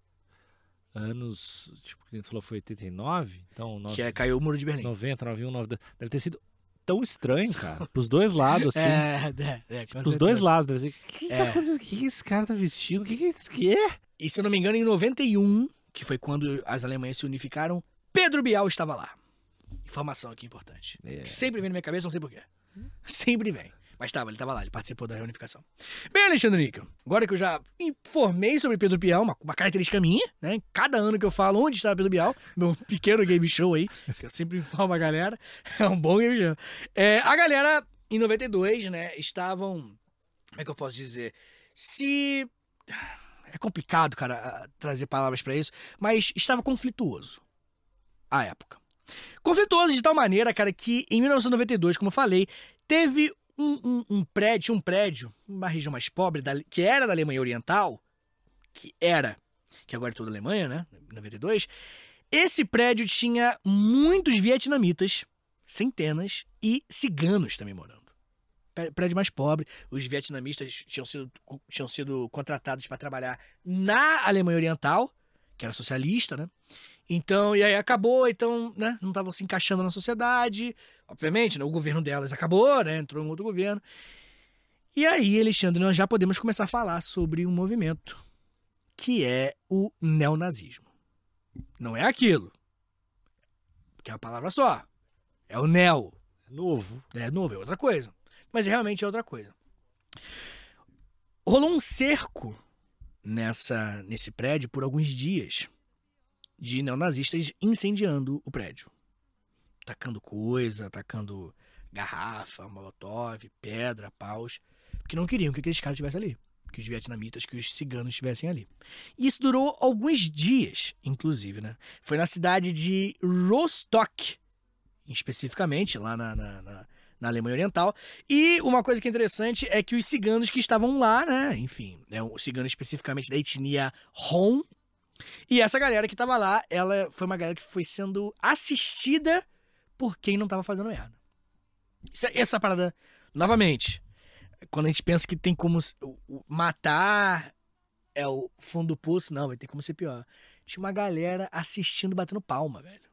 [0.93, 4.57] anos, tipo, que a gente falou foi 89, então nove- que é, caiu o Muro
[4.57, 4.83] de Berlim.
[4.83, 6.39] 90, 91, 92, deve ter sido
[6.85, 7.87] tão estranho, cara.
[7.87, 8.87] Pros dois lados, assim.
[8.87, 9.33] É,
[9.69, 10.87] é, é, Pros dois lados, deve ser.
[10.89, 11.37] O que, que É.
[11.37, 11.75] tá acontecendo?
[11.75, 13.01] O que, que esse cara tá vestindo?
[13.01, 13.97] O que, que, que é?
[14.19, 17.83] E se eu não me engano, em 91, que foi quando as Alemanhas se unificaram,
[18.11, 19.15] Pedro Bial estava lá.
[19.85, 20.97] Informação aqui importante.
[21.05, 21.23] É.
[21.23, 22.41] Sempre vem na minha cabeça, não sei porquê.
[23.05, 23.71] Sempre vem.
[23.97, 25.63] Mas estava, ele estava lá, ele participou da reunificação.
[26.11, 30.27] Bem, Alexandre Níquel, agora que eu já informei sobre Pedro Bial, uma, uma característica minha,
[30.41, 30.61] né?
[30.73, 33.87] Cada ano que eu falo onde está Pedro Bial, meu pequeno game show aí,
[34.19, 35.39] que eu sempre informo a galera,
[35.79, 36.55] é um bom game show.
[36.95, 39.95] É, a galera, em 92, né, estavam,
[40.49, 41.33] como é que eu posso dizer,
[41.73, 42.45] se...
[43.53, 47.39] É complicado, cara, trazer palavras pra isso, mas estava conflituoso
[48.29, 48.77] à época.
[49.43, 52.47] Conflituoso de tal maneira, cara, que em 1992, como eu falei,
[52.87, 57.13] teve um, um- um prédio, um prédio, uma região mais pobre, da- que era da
[57.13, 58.01] Alemanha Oriental,
[58.73, 59.37] que era,
[59.85, 61.67] que agora é toda a Alemanha, né, 92,
[62.31, 65.25] esse prédio tinha muitos vietnamitas,
[65.63, 68.02] centenas, e ciganos também morando.
[68.73, 71.31] Prédio mais pobre, os vietnamistas tinham sido,
[71.69, 75.13] tinham sido contratados para trabalhar na Alemanha Oriental,
[75.57, 76.49] que era socialista, né?
[77.09, 78.97] Então, e aí acabou, então, né?
[79.01, 80.75] Não estavam se encaixando na sociedade.
[81.07, 82.97] Obviamente, né, o governo delas acabou, né?
[82.97, 83.81] Entrou um outro governo.
[84.95, 88.17] E aí, Alexandre, nós já podemos começar a falar sobre um movimento
[88.95, 90.85] que é o neonazismo.
[91.79, 92.51] Não é aquilo.
[94.03, 94.83] Que é uma palavra só.
[95.49, 96.13] É o neo.
[96.49, 97.03] Novo.
[97.15, 98.13] É novo, é outra coisa.
[98.53, 99.53] Mas realmente é outra coisa.
[101.45, 102.55] Rolou um cerco
[103.23, 105.67] nessa, nesse prédio por alguns dias
[106.59, 108.89] de neonazistas incendiando o prédio.
[109.85, 111.53] Tacando coisa, tacando
[111.91, 114.61] garrafa, molotov, pedra, paus.
[114.99, 116.37] Porque não queriam que aqueles caras estivessem ali.
[116.71, 118.67] Que os vietnamitas, que os ciganos estivessem ali.
[119.17, 121.75] E isso durou alguns dias, inclusive, né?
[122.01, 124.37] Foi na cidade de Rostock,
[125.07, 126.87] especificamente, lá na, na, na,
[127.23, 127.95] na Alemanha Oriental.
[128.29, 131.57] E uma coisa que é interessante é que os ciganos que estavam lá, né?
[131.57, 133.91] Enfim, é um cigano especificamente da etnia
[134.29, 134.61] Hon.
[135.49, 139.43] E essa galera que estava lá, ela foi uma galera que foi sendo assistida
[139.97, 141.13] por quem não estava fazendo merda.
[142.13, 142.93] Isso, essa parada,
[143.33, 144.03] novamente,
[144.69, 145.79] quando a gente pensa que tem como
[146.45, 147.53] matar
[148.13, 150.23] é o fundo do poço, não, vai ter como ser pior.
[150.65, 153.12] Tinha uma galera assistindo, batendo palma, velho.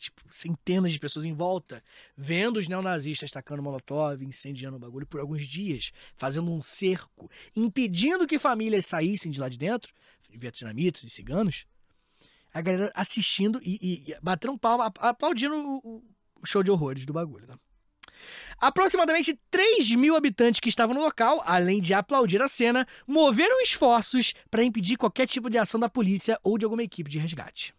[0.00, 1.84] Tipo, centenas de pessoas em volta,
[2.16, 8.26] vendo os neonazistas tacando molotov, incendiando o bagulho por alguns dias, fazendo um cerco, impedindo
[8.26, 9.92] que famílias saíssem de lá de dentro,
[10.30, 11.66] vietnamitas e ciganos.
[12.52, 16.02] A galera assistindo e, e, e batendo palma, ap- aplaudindo o, o-
[16.42, 17.54] o show de horrores do bagulho, né?
[18.58, 24.32] Aproximadamente 3 mil habitantes que estavam no local, além de aplaudir a cena, moveram esforços
[24.50, 27.74] para impedir qualquer tipo de ação da polícia ou de alguma equipe de resgate.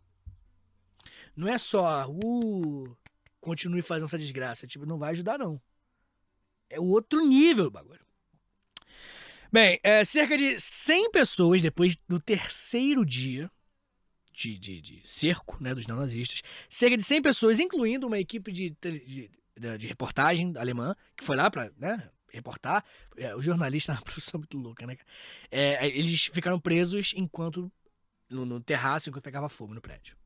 [1.42, 2.98] Não é só, uh,
[3.40, 4.68] continue fazendo essa desgraça.
[4.68, 5.60] Tipo, não vai ajudar, não.
[6.70, 8.06] É outro nível do bagulho.
[9.52, 13.50] Bem, é, cerca de 100 pessoas, depois do terceiro dia
[14.32, 18.70] de, de, de cerco né, dos neonazistas, cerca de 100 pessoas, incluindo uma equipe de,
[18.80, 19.32] de,
[19.80, 22.86] de, reportagem alemã, que foi lá pra né, reportar.
[23.18, 24.96] É, o jornalista é uma profissão muito louca, né?
[25.50, 27.72] É, eles ficaram presos enquanto.
[28.30, 30.21] No, no terraço, enquanto pegava fogo no prédio.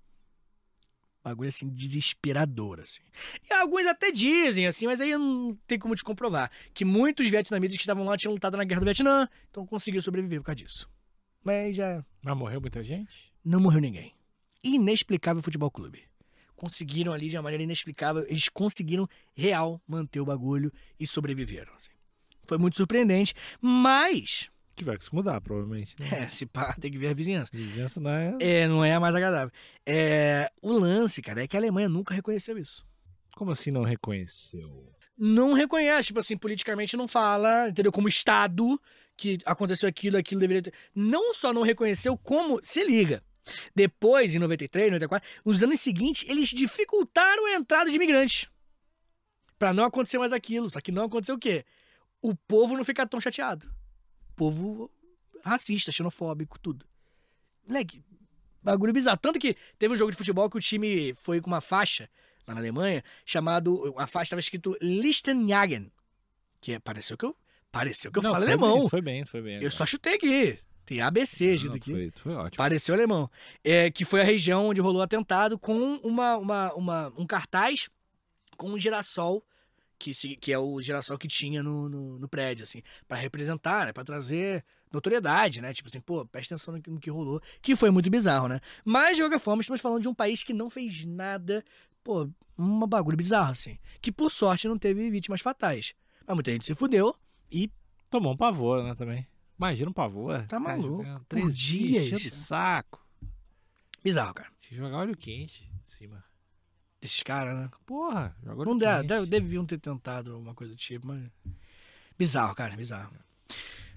[1.25, 3.01] Bagulho assim, desesperador, assim.
[3.49, 6.51] E alguns até dizem, assim, mas aí não tem como te comprovar.
[6.71, 10.39] Que muitos vietnamitas que estavam lá tinham lutado na guerra do Vietnã, então conseguiram sobreviver
[10.39, 10.87] por causa disso.
[11.43, 13.33] Mas já Mas morreu muita gente?
[13.43, 14.13] não morreu ninguém.
[14.63, 16.03] Inexplicável futebol clube.
[16.55, 21.73] Conseguiram ali de uma maneira inexplicável, eles conseguiram real manter o bagulho e sobreviveram.
[21.75, 21.89] assim.
[22.43, 24.51] Foi muito surpreendente, mas.
[24.75, 25.95] Tiver que se mudar, provavelmente.
[25.99, 26.23] Né?
[26.25, 27.49] É, se pá, tem que ver a vizinhança.
[27.53, 28.35] Vizinhança não é.
[28.39, 29.51] É, não é a mais agradável.
[29.85, 32.85] É, o lance, cara, é que a Alemanha nunca reconheceu isso.
[33.35, 34.91] Como assim não reconheceu?
[35.17, 37.91] Não reconhece, tipo assim, politicamente não fala, entendeu?
[37.91, 38.79] Como Estado,
[39.15, 40.73] que aconteceu aquilo, aquilo deveria ter.
[40.93, 42.59] Não só não reconheceu, como.
[42.61, 43.23] Se liga.
[43.73, 48.49] Depois, em 93, 94, nos anos seguintes, eles dificultaram a entrada de imigrantes.
[49.57, 50.69] Pra não acontecer mais aquilo.
[50.69, 51.63] Só que não aconteceu o quê?
[52.21, 53.69] O povo não fica tão chateado.
[54.35, 54.91] Povo
[55.43, 56.85] racista, xenofóbico, tudo.
[57.67, 58.01] Moleque,
[58.61, 59.17] bagulho bizarro.
[59.17, 62.09] Tanto que teve um jogo de futebol que o time foi com uma faixa
[62.47, 63.93] lá na Alemanha, chamado.
[63.97, 65.91] A faixa estava escrito Lichtenjagen.
[66.61, 67.35] Que é- pareceu que eu.
[67.71, 68.79] Pareceu que eu Não, falo alemão.
[68.81, 69.61] Bem, foi bem, foi bem.
[69.61, 70.57] eu só chutei aqui.
[70.85, 71.91] Tem ABC, gente aqui.
[71.91, 72.57] Foi, foi ótimo.
[72.57, 73.29] Pareceu alemão.
[73.63, 77.89] É, que foi a região onde rolou o atentado com uma, uma, uma- um cartaz
[78.55, 79.43] com um girassol,
[79.97, 83.85] que, se- que é o girassol que tinha no, no, no prédio, assim, para representar,
[83.85, 85.73] né, para trazer notoriedade, né?
[85.73, 88.59] Tipo assim, pô, presta atenção no que, no que rolou, que foi muito bizarro, né?
[88.83, 91.63] Mas, de qualquer forma, estamos falando de um país que não fez nada,
[92.03, 95.93] pô, um bagulho bizarro, assim, que por sorte não teve vítimas fatais.
[96.25, 97.15] Mas muita gente se fudeu
[97.51, 97.69] e
[98.09, 99.27] Tomou um pavor, né, também.
[99.57, 100.45] Imagina um pavor.
[100.47, 101.03] Tá maluco.
[101.27, 102.05] Três dias.
[102.05, 102.21] dias.
[102.21, 103.05] Enchendo o saco.
[104.03, 104.49] bizarro, cara.
[104.57, 106.23] Se jogar óleo quente em cima.
[107.05, 107.69] Esses caras, né?
[107.85, 111.21] Porra, óleo Não deve, deviam ter tentado alguma coisa do tipo, mas.
[112.17, 113.11] Bizarro, cara, bizarro.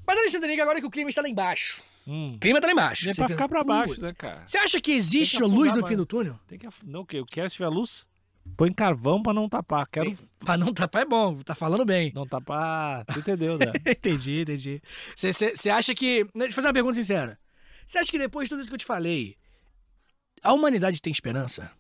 [0.07, 1.83] Mas Alexandre, Niga, agora que o clima está lá embaixo.
[2.07, 2.35] Hum.
[2.35, 3.05] O clima tá lá embaixo.
[3.05, 4.43] Você pra fica, ficar pra baixo, "Putz, né, cara?
[4.47, 6.39] Você acha que existe que luz no fim do túnel?
[6.47, 6.85] Tem que af...
[6.87, 7.07] Não?
[7.13, 8.09] Eu quero se tiver luz,
[8.57, 9.87] põe carvão pra não tapar.
[9.87, 12.13] Quero Pra não tapar é bom, tá falando bem.
[12.15, 13.05] não tapar.
[13.07, 13.67] Tu entendeu, né?
[13.87, 14.83] entendi, entendi.
[15.17, 16.25] Você acha que.
[16.35, 17.39] Deixa eu fazer uma pergunta sincera.
[17.87, 19.37] Você acha que depois de tudo isso que eu te falei,
[20.43, 21.71] a humanidade tem esperança?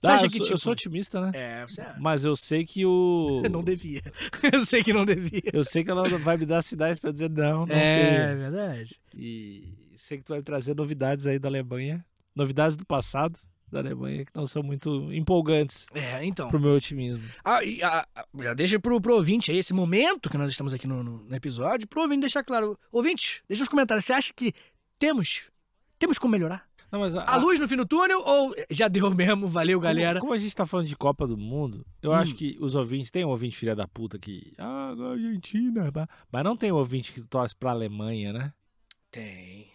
[0.00, 0.58] Você Ah, acha eu, que, sou, eu tipo.
[0.58, 1.32] sou otimista, né?
[1.34, 1.94] É, você é.
[1.98, 3.42] Mas eu sei que o.
[3.50, 4.02] Não devia.
[4.52, 5.42] Eu sei que não devia.
[5.52, 8.36] Eu sei que ela vai me dar sinais pra dizer não, não é, sei.
[8.36, 9.00] verdade.
[9.14, 12.04] E sei que tu vai me trazer novidades aí da Alemanha.
[12.34, 13.38] Novidades do passado
[13.70, 16.48] da Alemanha que não são muito empolgantes É, então.
[16.48, 17.22] pro meu otimismo.
[17.44, 20.72] Ah, e, ah, ah, já deixa pro, pro ouvinte aí, esse momento que nós estamos
[20.72, 22.78] aqui no, no- no episódio, pro ouvinte deixar claro.
[22.92, 24.54] Ouvinte, deixa nos comentários, você acha que
[24.98, 25.50] temos,
[25.98, 26.66] temos como melhorar?
[26.90, 30.20] Não, mas A luz no fim do túnel ou já deu mesmo, valeu galera?
[30.20, 32.14] Como, como a gente tá falando de Copa do Mundo, eu Hum.
[32.14, 34.52] acho que os ouvintes, tem um ouvinte filha da puta que.
[34.58, 35.92] Ah, Argentina.
[36.32, 38.52] Mas não tem um ouvinte que torce pra Alemanha, né?
[39.10, 39.68] Tem.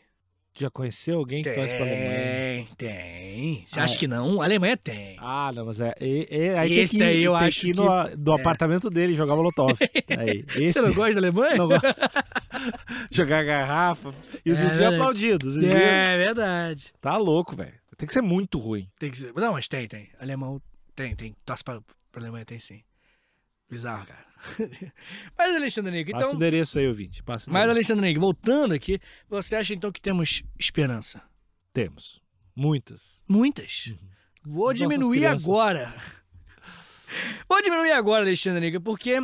[0.56, 2.10] Já conheceu alguém que torce pra Alemanha?
[2.12, 3.64] Tem, tem.
[3.66, 3.98] Você Ah, acha é.
[3.98, 4.40] que não?
[4.40, 5.16] A Alemanha tem.
[5.20, 5.94] Ah, não, mas é.
[6.00, 8.40] é, é aí tem Esse que aí eu tem acho que no, do é.
[8.40, 9.74] apartamento dele jogar molotov.
[10.16, 11.56] Aí, esse, Você não gosta da Alemanha?
[11.56, 11.96] não gosta.
[13.10, 14.14] jogar garrafa.
[14.46, 14.96] E os É vizinhos verdade.
[14.96, 15.64] aplaudidos.
[15.64, 16.94] É verdade.
[17.02, 17.74] Tá louco, velho.
[17.98, 18.88] Tem que ser muito ruim.
[19.00, 19.34] Tem que ser.
[19.34, 20.10] Não, mas tem, tem.
[20.20, 20.62] Alemão
[20.96, 21.36] tem, tem.
[21.44, 22.82] Torce pra, pra Alemanha, tem sim.
[23.74, 24.24] Bizarro, cara.
[25.38, 26.36] mas, Alexandre Nico, Passa o então.
[26.38, 27.24] endereço aí, ouvinte.
[27.24, 27.70] Passa Mas.
[27.70, 31.22] Alexandre Nico, voltando aqui, você acha então que temos esperança?
[31.74, 32.22] Temos.
[32.56, 33.22] Muitas.
[33.28, 33.94] Muitas.
[34.46, 35.94] Vou As diminuir agora.
[37.48, 39.18] Vou diminuir agora, Alexandre Nico, porque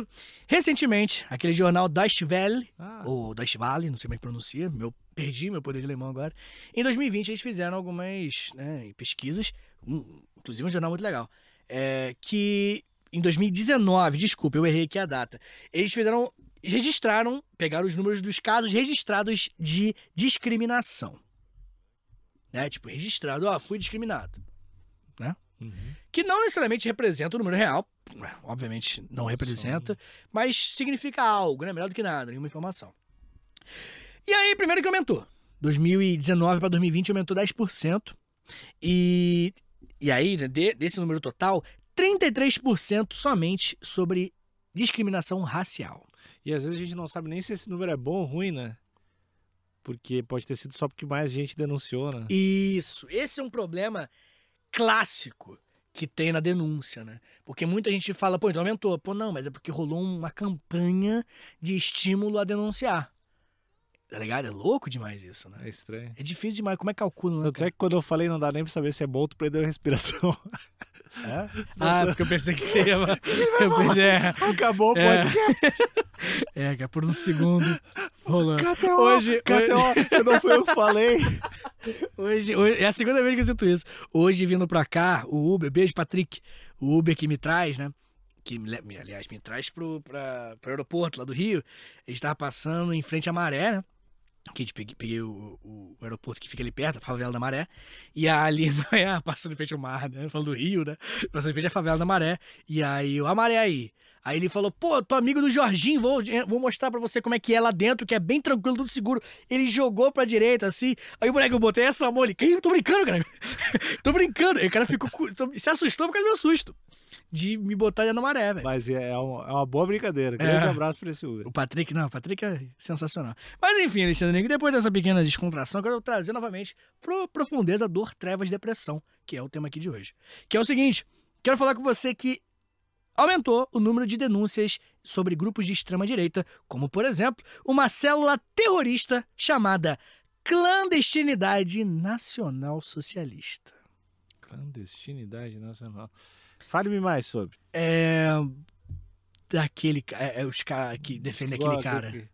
[0.46, 4.70] recentemente, aquele jornal Deutsche Welle, Ah, ou Deutsche Welle, não sei como é que pronuncia,
[4.70, 6.32] meu, perdi meu poder de alemão agora.
[6.74, 9.52] Em 2020 eles fizeram algumas né, pesquisas,
[9.86, 11.28] um- inclusive um jornal muito legal,
[11.68, 15.40] é, que em 2019, desculpa, eu errei aqui a data,
[15.72, 21.18] eles fizeram, registraram, pegaram os números dos casos registrados de discriminação.
[22.52, 22.68] Né?
[22.68, 24.42] Tipo, registrado, ó, fui discriminado.
[25.60, 25.72] uhum.
[26.10, 27.86] Que não necessariamente representa o número real,
[28.42, 29.96] obviamente não representa,
[30.32, 31.72] mas significa algo, né?
[31.72, 32.92] Melhor do que nada, nenhuma informação.
[34.26, 35.26] E aí, primeiro que aumentou.
[35.60, 38.14] 2019 para 2020 aumentou 10%.
[38.82, 39.52] E,
[40.00, 41.62] e aí, né, de- desse número total,
[42.00, 44.32] 33% somente sobre
[44.74, 46.06] discriminação racial.
[46.44, 48.50] E às vezes a gente não sabe nem se esse número é bom ou ruim,
[48.50, 48.76] né?
[49.82, 52.26] Porque pode ter sido só porque mais gente denunciou, né?
[52.30, 54.08] Isso, esse é um problema
[54.72, 55.58] clássico
[55.92, 57.20] que tem na denúncia, né?
[57.44, 58.98] Porque muita gente fala, pô, então aumentou.
[58.98, 61.24] Pô, não, mas é porque rolou uma campanha
[61.60, 63.12] de estímulo a denunciar.
[64.08, 64.46] Tá ligado?
[64.46, 65.58] É louco demais isso, né?
[65.62, 66.12] É estranho.
[66.16, 66.78] É difícil demais.
[66.78, 67.44] Como é que calcula, né?
[67.44, 69.36] Tanto é que quando eu falei não dá nem pra saber se é bom, tu
[69.36, 70.36] prendeu a respiração.
[71.24, 71.48] É?
[71.80, 72.94] Ah, porque eu pensei que seria.
[73.60, 75.24] Eu pensei, é, Acabou o É.
[75.24, 75.82] podcast.
[76.54, 77.78] é, cara, por um segundo
[78.24, 78.62] rolando.
[78.62, 81.18] KTO, Hoje- KTO, eu não fui eu que falei.
[82.16, 83.84] Hoje, hoje- é a segunda vez que eu sinto isso.
[84.12, 86.40] Hoje, vindo pra cá, o Uber, beijo, Patrick,
[86.80, 87.90] o Uber que me traz, né?
[88.44, 88.58] Que,
[88.98, 91.62] aliás, me traz pro, pra, pro aeroporto lá do Rio.
[92.06, 93.84] Ele estava passando em frente à maré, né?
[94.54, 97.32] Que a gente peguei, peguei o, o- o aeroporto que fica ali perto, a favela
[97.32, 97.68] da Maré.
[98.16, 100.28] E ali, não é, passando em frente ao mar, né?
[100.28, 100.96] Falando do Rio, né?
[101.30, 102.38] Passando em frente à favela da Maré.
[102.68, 103.90] E aí, eu, a Maré aí.
[104.24, 107.38] Aí ele falou, pô, tô amigo do Jorginho, vou, vou mostrar pra você como é
[107.38, 109.22] que é lá dentro, que é bem tranquilo, tudo seguro.
[109.48, 110.94] Ele jogou pra direita, assim.
[111.20, 113.24] Aí o moleque, eu botei essa mão, ele, "Ih, eu tô brincando, cara.
[114.02, 114.58] tô brincando.
[114.60, 115.08] Aí o cara ficou,
[115.56, 116.74] se assustou por causa do meu susto.
[117.30, 118.64] De me botar ali na maré, velho.
[118.64, 120.36] Mas é, uma, é uma boa brincadeira.
[120.36, 120.68] Grande É.
[120.68, 121.46] abraço pra esse Uber.
[121.46, 123.34] O Patrick, não, o Patrick é sensacional.
[123.60, 128.48] Mas enfim, Alexandre depois dessa pequena descontração, eu quero trazer novamente pro profundeza, dor, trevas,
[128.50, 130.14] depressão, que é o tema aqui de hoje.
[130.48, 131.04] Que é o seguinte,
[131.42, 132.40] quero falar com você que
[133.16, 139.24] aumentou o número de denúncias sobre grupos de extrema-direita, como, por exemplo, uma célula terrorista
[139.36, 139.98] chamada
[140.42, 143.72] Clandestinidade Nacional Socialista.
[144.40, 146.10] Clandestinidade nacional.
[146.70, 147.58] Fale-me mais sobre.
[147.72, 148.28] É...
[149.48, 150.04] Daquele...
[150.12, 152.08] É, é os caras que defendem aquele cara.
[152.08, 152.30] aquele-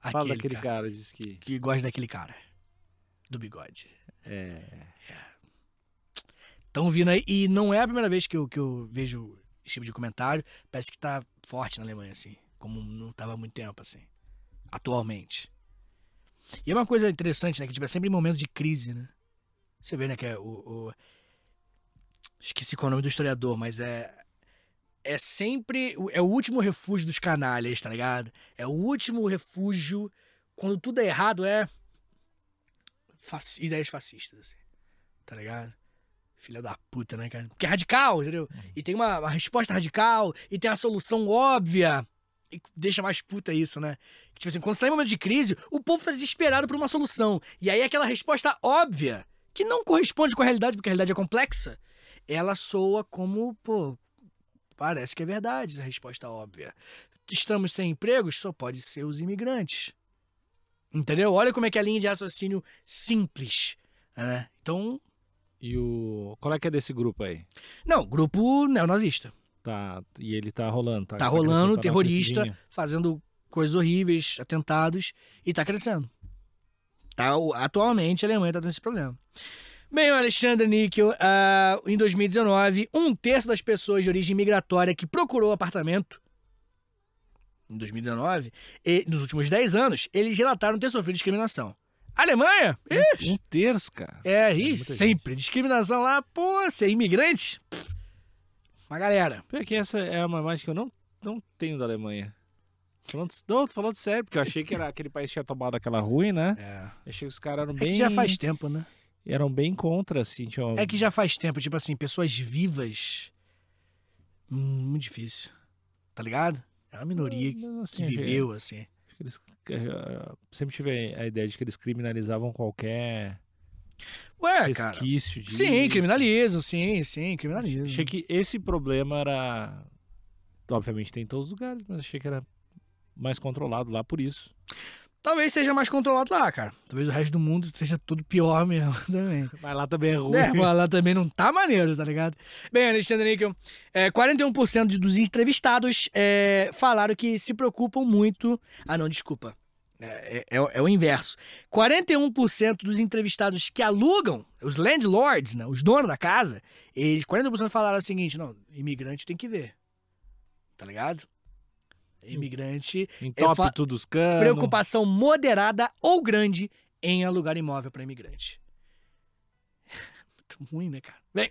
[0.00, 0.66] Fala Aquele daquele cara.
[0.66, 1.36] cara, diz que.
[1.36, 2.34] Que gosta daquele cara.
[3.30, 3.88] Do bigode.
[4.24, 4.60] É.
[6.66, 7.22] Estão vindo aí.
[7.28, 10.44] E não é a primeira vez que eu, que eu vejo esse tipo de comentário.
[10.68, 12.36] Parece que tá forte na Alemanha, assim.
[12.58, 14.04] Como não tava há muito tempo, assim.
[14.70, 15.48] Atualmente.
[16.66, 17.68] E é uma coisa interessante, né?
[17.68, 19.08] Que tiver sempre em momentos de crise, né?
[19.80, 20.16] Você vê, né?
[20.16, 20.42] Que é o.
[20.42, 20.92] o...
[22.46, 24.14] Esqueci qual é o nome do historiador, mas é.
[25.02, 25.96] É sempre.
[26.12, 28.32] É o último refúgio dos canalhas, tá ligado?
[28.56, 30.10] É o último refúgio.
[30.54, 31.68] Quando tudo é errado, é.
[33.18, 33.64] Faci...
[33.64, 34.56] Ideias fascistas, assim.
[35.24, 35.74] Tá ligado?
[36.36, 37.48] Filha da puta, né, cara?
[37.48, 38.48] Porque é radical, entendeu?
[38.76, 42.06] E tem uma, uma resposta radical, e tem a solução óbvia.
[42.52, 43.98] E deixa mais puta isso, né?
[44.32, 46.76] Que, tipo assim, quando você tá em momento de crise, o povo tá desesperado por
[46.76, 47.40] uma solução.
[47.60, 51.14] E aí aquela resposta óbvia, que não corresponde com a realidade, porque a realidade é
[51.14, 51.76] complexa,
[52.28, 53.96] ela soa como, pô,
[54.76, 56.74] parece que é verdade essa resposta óbvia.
[57.30, 58.36] Estamos sem empregos?
[58.36, 59.92] Só pode ser os imigrantes.
[60.92, 61.32] Entendeu?
[61.32, 63.76] Olha como é que é a linha de raciocínio simples.
[64.16, 64.48] Né?
[64.62, 65.00] Então,
[65.60, 66.36] E o.
[66.40, 67.44] Qual é que é desse grupo aí?
[67.84, 69.32] não, grupo neonazista.
[69.62, 70.02] Tá.
[70.18, 71.16] E ele tá rolando, tá?
[71.16, 75.12] Tá crescendo, rolando, tá terrorista, fazendo coisas horríveis, atentados,
[75.44, 76.08] e tá crescendo.
[77.16, 79.18] Tá, atualmente a Alemanha tá tendo esse problema.
[79.90, 85.06] Bem, o Alexandre Níquel, ah, em 2019, um terço das pessoas de origem migratória que
[85.06, 86.20] procurou apartamento
[87.68, 88.52] em 2019,
[88.84, 91.74] e, nos últimos 10 anos, eles relataram ter sofrido discriminação.
[92.14, 92.78] Alemanha?
[92.88, 94.20] Ih, Um terço, cara.
[94.24, 95.34] é, É e sempre.
[95.34, 97.60] Discriminação lá, pô, ser imigrante?
[97.68, 97.84] Pff,
[98.88, 99.42] Uma galera.
[99.48, 102.32] Pior que essa é uma imagem que eu não, não tenho da Alemanha.
[103.04, 105.74] Falando, não, tô falando sério, porque eu achei que era aquele país que tinha tomado
[105.74, 106.56] aquela ruim, né?
[106.58, 107.10] É.
[107.10, 107.90] Achei que os caras eram É bem.
[107.92, 108.86] que já faz tempo, né?
[109.26, 110.46] Eram bem contra, assim.
[110.46, 113.32] Tinha uma- É que já faz tempo, tipo assim, pessoas vivas.
[114.50, 114.56] Hum,
[114.90, 115.50] muito difícil.
[116.14, 116.62] Tá ligado?
[116.92, 118.86] É uma minoria que Mas, assim, que achei- viveu, assim.
[119.06, 123.40] acho que eles, eh, sempre tive a ideia de que eles criminalizavam qualquer
[124.40, 124.90] Ué, cara.
[124.92, 125.56] resquício disso.
[125.56, 127.84] Sim, criminalizam, sim, sim, criminalizam.
[127.86, 129.84] Achei que esse problema era.
[130.70, 132.44] Obviamente tem em todos os lugares, mas achei que era
[133.16, 134.54] mais controlado lá por isso.
[135.26, 136.72] Talvez seja mais controlado lá, cara.
[136.86, 139.50] Talvez o resto do mundo seja tudo pior mesmo também.
[139.60, 140.36] Mas lá também é ruim.
[140.36, 142.36] É, mas lá também não tá maneiro, tá ligado?
[142.72, 143.52] Bem, Alexandre Níquel,
[143.92, 148.60] é, 41% de- dos entrevistados é, falaram que se preocupam muito.
[148.86, 149.52] Ah, não, desculpa.
[149.98, 151.36] É, é- é o- é o inverso.
[151.68, 156.62] 41% dos entrevistados que alugam, os landlords, né, os donos da casa,
[156.94, 159.74] eles 40% falaram o seguinte: não, imigrante tem que ver.
[160.76, 161.24] Tá ligado?
[162.26, 164.40] Imigrante, Entope tudo os canos.
[164.40, 166.70] preocupação moderada ou grande
[167.02, 168.60] em alugar imóvel para imigrante.
[170.36, 171.18] Muito ruim, né, cara?
[171.34, 171.50] Bem,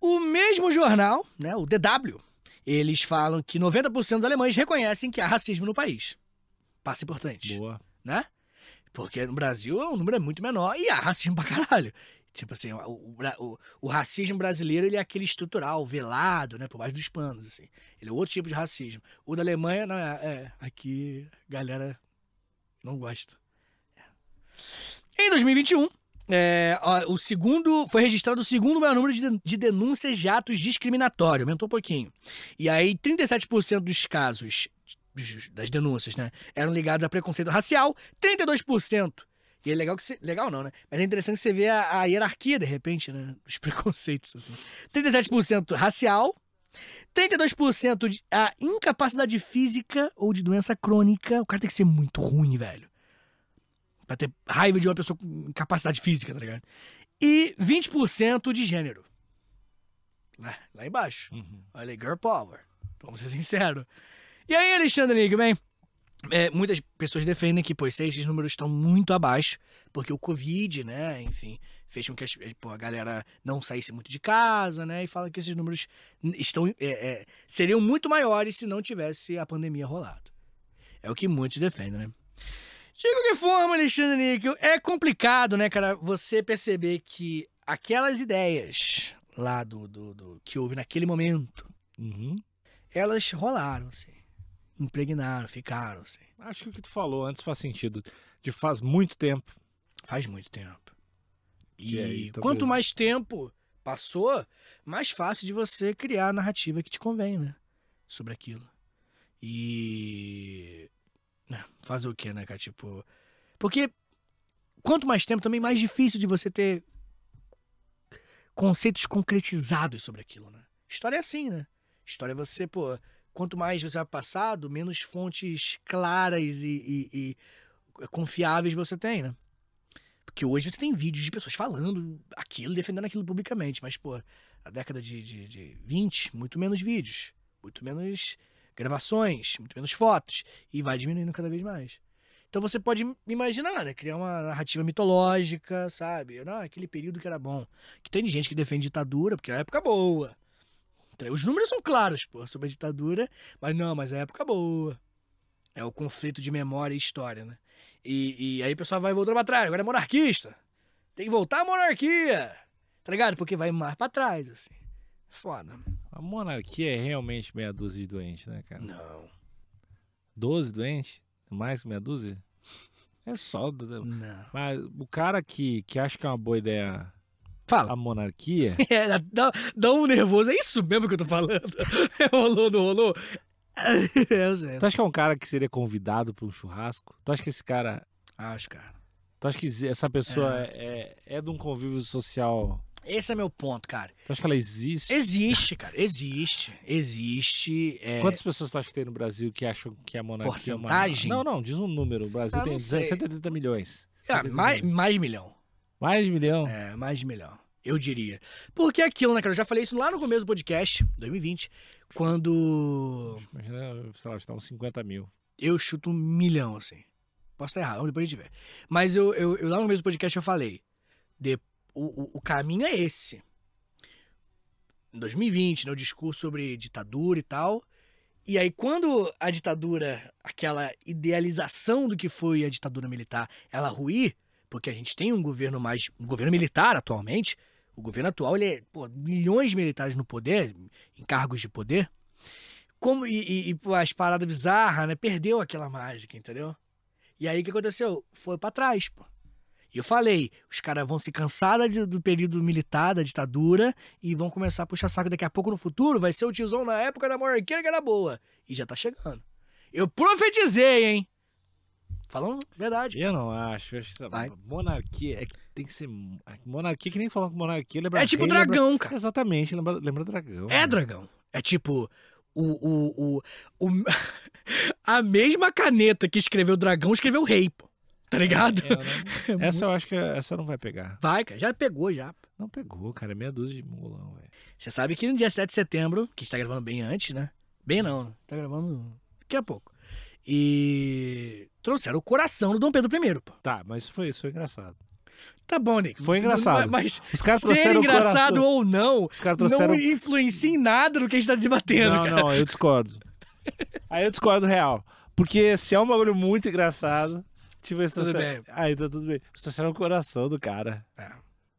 [0.00, 2.20] o mesmo jornal, né, o DW,
[2.66, 6.16] eles falam que 90% dos alemães reconhecem que há racismo no país.
[6.82, 7.80] Passo importante, Boa.
[8.04, 8.24] né?
[8.92, 11.92] Porque no Brasil o número é muito menor e há racismo pra caralho.
[12.32, 12.78] Tipo assim, o,
[13.38, 17.68] o, o- racismo brasileiro ele é aquele estrutural, velado, né, por baixo dos panos, assim.
[18.00, 19.02] Ele é outro tipo de racismo.
[19.26, 21.98] O da Alemanha, não, é, é, aqui galera
[22.82, 23.36] não gosta.
[25.18, 25.88] Em 2021,
[26.28, 30.58] é, o segundo foi registrado o segundo maior número de, den- de denúncias de atos
[30.58, 32.10] discriminatórios, aumentou um pouquinho.
[32.58, 34.68] E aí 37% dos casos
[35.52, 39.12] das denúncias, né, eram ligados a preconceito racial, 32%
[39.64, 40.72] e é legal que você, legal não, né?
[40.90, 44.54] Mas é interessante você ver a, a hierarquia de repente, né, dos preconceitos assim.
[44.92, 46.34] 37% racial,
[47.14, 51.40] 32% de a incapacidade física ou de doença crônica.
[51.40, 52.90] O cara tem que ser muito ruim, velho.
[54.06, 56.62] Pra ter raiva de uma pessoa com incapacidade física, tá ligado?
[57.20, 59.04] E 20% de gênero.
[60.38, 61.32] Lá, lá embaixo.
[61.34, 61.62] Uhum.
[61.72, 62.60] Olha aí, girl power.
[63.02, 63.84] Vamos ser sinceros.
[64.48, 65.56] E aí, Alexandre Nick, bem?
[66.30, 69.58] É, muitas pessoas defendem que, pô, esses números estão muito abaixo,
[69.92, 71.58] porque o Covid, né, enfim,
[71.88, 75.30] fez com que as- pô, a galera não saísse muito de casa, né, e fala
[75.30, 75.88] que esses números
[76.34, 80.30] estão, é, é, seriam muito maiores se não tivesse a pandemia rolado.
[81.02, 82.10] É o que muitos defendem, né?
[82.94, 89.64] De qualquer forma, Alexandre Níquel, é complicado, né, cara, você perceber que aquelas ideias lá
[89.64, 92.36] do, do, do que houve naquele momento, Uhum.
[92.90, 94.12] elas rolaram, assim.
[94.84, 96.20] Impregnaram, ficaram, assim.
[96.38, 98.02] Acho que o que tu falou antes faz sentido.
[98.42, 99.54] De faz muito tempo.
[100.04, 100.94] Faz muito tempo.
[101.76, 103.52] Que E aí, talvez- quanto mais tempo
[103.84, 104.44] passou,
[104.84, 107.54] mais fácil de você criar a narrativa que te convém, né?
[108.06, 108.68] Sobre aquilo.
[109.40, 110.90] E.
[111.48, 112.58] né, Fazer o quê, né, cara?
[112.58, 113.04] Tipo.
[113.58, 113.90] Porque
[114.82, 116.82] quanto mais tempo, também mais difícil de você ter
[118.54, 120.62] conceitos concretizados sobre aquilo, né?
[120.88, 121.66] História é assim, né?
[122.04, 122.98] História é você, pô.
[123.32, 126.70] Quanto mais você vai passado, menos fontes claras e,
[127.12, 127.36] e-
[128.02, 129.34] e confiáveis você tem, né?
[130.24, 133.82] Porque hoje você tem vídeos de pessoas falando aquilo, defendendo aquilo publicamente.
[133.82, 134.16] Mas, pô,
[134.64, 138.36] na década de, de, de 20, muito menos vídeos, muito menos
[138.76, 140.44] gravações, muito menos fotos.
[140.72, 142.00] E vai diminuindo cada vez mais.
[142.48, 143.94] Então você pode imaginar, né?
[143.94, 146.44] Criar uma narrativa mitológica, sabe?
[146.44, 147.66] Não, aquele período que era bom.
[148.02, 150.36] Que tem gente que defende ditadura, porque é uma época boa.
[151.14, 153.28] Então, Os números são claros, pô, sobre a ditadura.
[153.60, 154.98] Mas não, mas é época boa.
[155.74, 157.56] É o conflito de memória e história, né?
[158.04, 159.66] E, e aí o pessoal vai voltando pra trás.
[159.66, 160.56] Agora é monarquista.
[161.14, 162.54] Tem que voltar à monarquia.
[163.02, 163.36] Tá ligado?
[163.36, 164.70] Porque vai mais pra trás, assim.
[165.28, 165.78] Foda.
[166.10, 168.82] A monarquia é realmente meia dúzia de doentes, né, cara?
[168.82, 169.28] Não.
[170.36, 171.20] Doze doentes?
[171.48, 172.38] Mais que meia dúzia?
[173.24, 173.70] É só.
[173.70, 174.46] Não.
[174.52, 177.12] Mas o cara que, que acha que é uma boa ideia
[177.66, 177.92] Fala.
[177.92, 178.76] a monarquia.
[178.90, 180.50] É, dá, dá um nervoso.
[180.50, 181.60] É isso mesmo que eu tô falando.
[182.32, 183.14] rolou, não rolou?
[183.74, 184.78] É.
[184.78, 187.14] Tu acha que é um cara que seria convidado para um churrasco?
[187.24, 188.06] Tu acha que esse cara.
[188.36, 188.92] Acho, cara.
[189.40, 192.84] Tu acha que essa pessoa é, é, é de um convívio social?
[193.04, 194.12] Esse é meu ponto, cara.
[194.26, 195.12] Tu acha que ela existe?
[195.12, 196.00] Existe, cara.
[196.00, 196.72] Existe.
[196.86, 197.98] Existe.
[198.02, 200.76] é, Quantas pessoas tu acha que tem no Brasil que acham que a monarquia é
[200.76, 200.88] uma...
[200.88, 201.30] Porcentagem?
[201.30, 202.26] Não, não, diz um número.
[202.26, 203.04] O Brasil Ah, tem não sei.
[203.04, 204.06] 180 milhões.
[204.26, 204.94] 180 mais, milhões.
[204.94, 205.54] mais milhão.
[206.02, 206.66] Mais de milhão?
[206.66, 207.56] É, mais de milhão.
[207.84, 208.40] Eu diria.
[208.74, 209.52] Porque é aquilo, né, cara?
[209.52, 211.70] Eu já falei isso lá no começo do podcast, 2020,
[212.14, 215.28] quando Imagina, sei lá, está uns 50 mil.
[215.58, 217.02] eu chuto um milhão, assim.
[217.56, 218.50] Posso estar errado, depois a gente vê.
[218.88, 220.80] Mas eu, eu, eu lá no mesmo podcast eu falei.
[221.38, 221.58] de-
[221.94, 223.42] o, o, o caminho é esse.
[225.12, 227.82] Em 2020, né, o discurso sobre ditadura e tal.
[228.46, 234.34] E aí, quando a ditadura, aquela idealização do que foi a ditadura militar, ela ruir,
[234.72, 236.10] porque a gente tem um governo mais.
[236.18, 237.58] um governo militar atualmente.
[237.94, 240.74] O governo atual, ele é pô, milhões de militares no poder,
[241.14, 242.10] em cargos de poder.
[242.98, 245.14] Como, e, e, e as paradas bizarras, né?
[245.14, 246.74] Perdeu aquela mágica, entendeu?
[247.38, 248.24] E aí o que aconteceu?
[248.32, 249.26] Foi pra trás, pô.
[249.94, 254.48] E eu falei, os caras vão se cansar do período militar, da ditadura, e vão
[254.48, 256.18] começar a puxar saco daqui a pouco no futuro.
[256.18, 258.40] Vai ser o tiozão na época da monarquia que era boa.
[258.66, 259.42] E já tá chegando.
[259.92, 261.28] Eu profetizei, hein?
[262.32, 263.20] Falando verdade.
[263.20, 263.94] Eu não acho.
[263.94, 264.50] eu acho que essa Vai.
[264.66, 266.08] monarquia é que tem que ser.
[266.64, 268.22] Monarquia, que nem falando que monarquia lembra.
[268.22, 269.14] É tipo rei, dragão, lembra- cara.
[269.16, 270.70] Exatamente, lembra, lembra dragão.
[270.70, 271.28] É dragão.
[271.52, 272.10] É tipo.
[272.54, 273.42] O, o, o,
[273.88, 274.04] o-
[275.04, 277.86] a mesma caneta que escreveu dragão escreveu rei, pô.
[278.30, 278.82] Tá ligado?
[278.86, 281.18] É, eu não- essa eu acho que essa não vai pegar.
[281.20, 281.60] Vai, cara.
[281.60, 282.34] Já pegou, já.
[282.58, 283.32] Não pegou, cara.
[283.32, 284.48] É meia dúzia de mongolão, velho.
[284.78, 287.34] Você sabe que no dia 7 de setembro, que a gente tá gravando bem antes,
[287.34, 287.50] né?
[287.84, 289.92] Bem não, tá gravando daqui a pouco.
[290.46, 293.52] E trouxeram o coração do Dom Pedro I, pô.
[293.62, 294.96] Tá, mas isso foi, isso foi engraçado.
[295.66, 296.22] Tá bom, Nick.
[296.22, 296.90] Foi engraçado.
[296.90, 298.64] Mas Os caras ser engraçado coração.
[298.64, 299.88] ou não, Os caras trouxeram.
[299.88, 302.36] não influencia em nada no que a gente tá debatendo, Não, cara.
[302.42, 303.12] não, eu discordo.
[304.10, 305.04] Aí eu discordo real.
[305.34, 307.44] Porque se é um bagulho muito engraçado,
[307.80, 308.62] tipo, eles Tudo trouxeram...
[308.70, 309.36] Aí tá tudo bem.
[309.36, 311.04] Eles trouxeram o coração do cara.
[311.16, 311.30] É.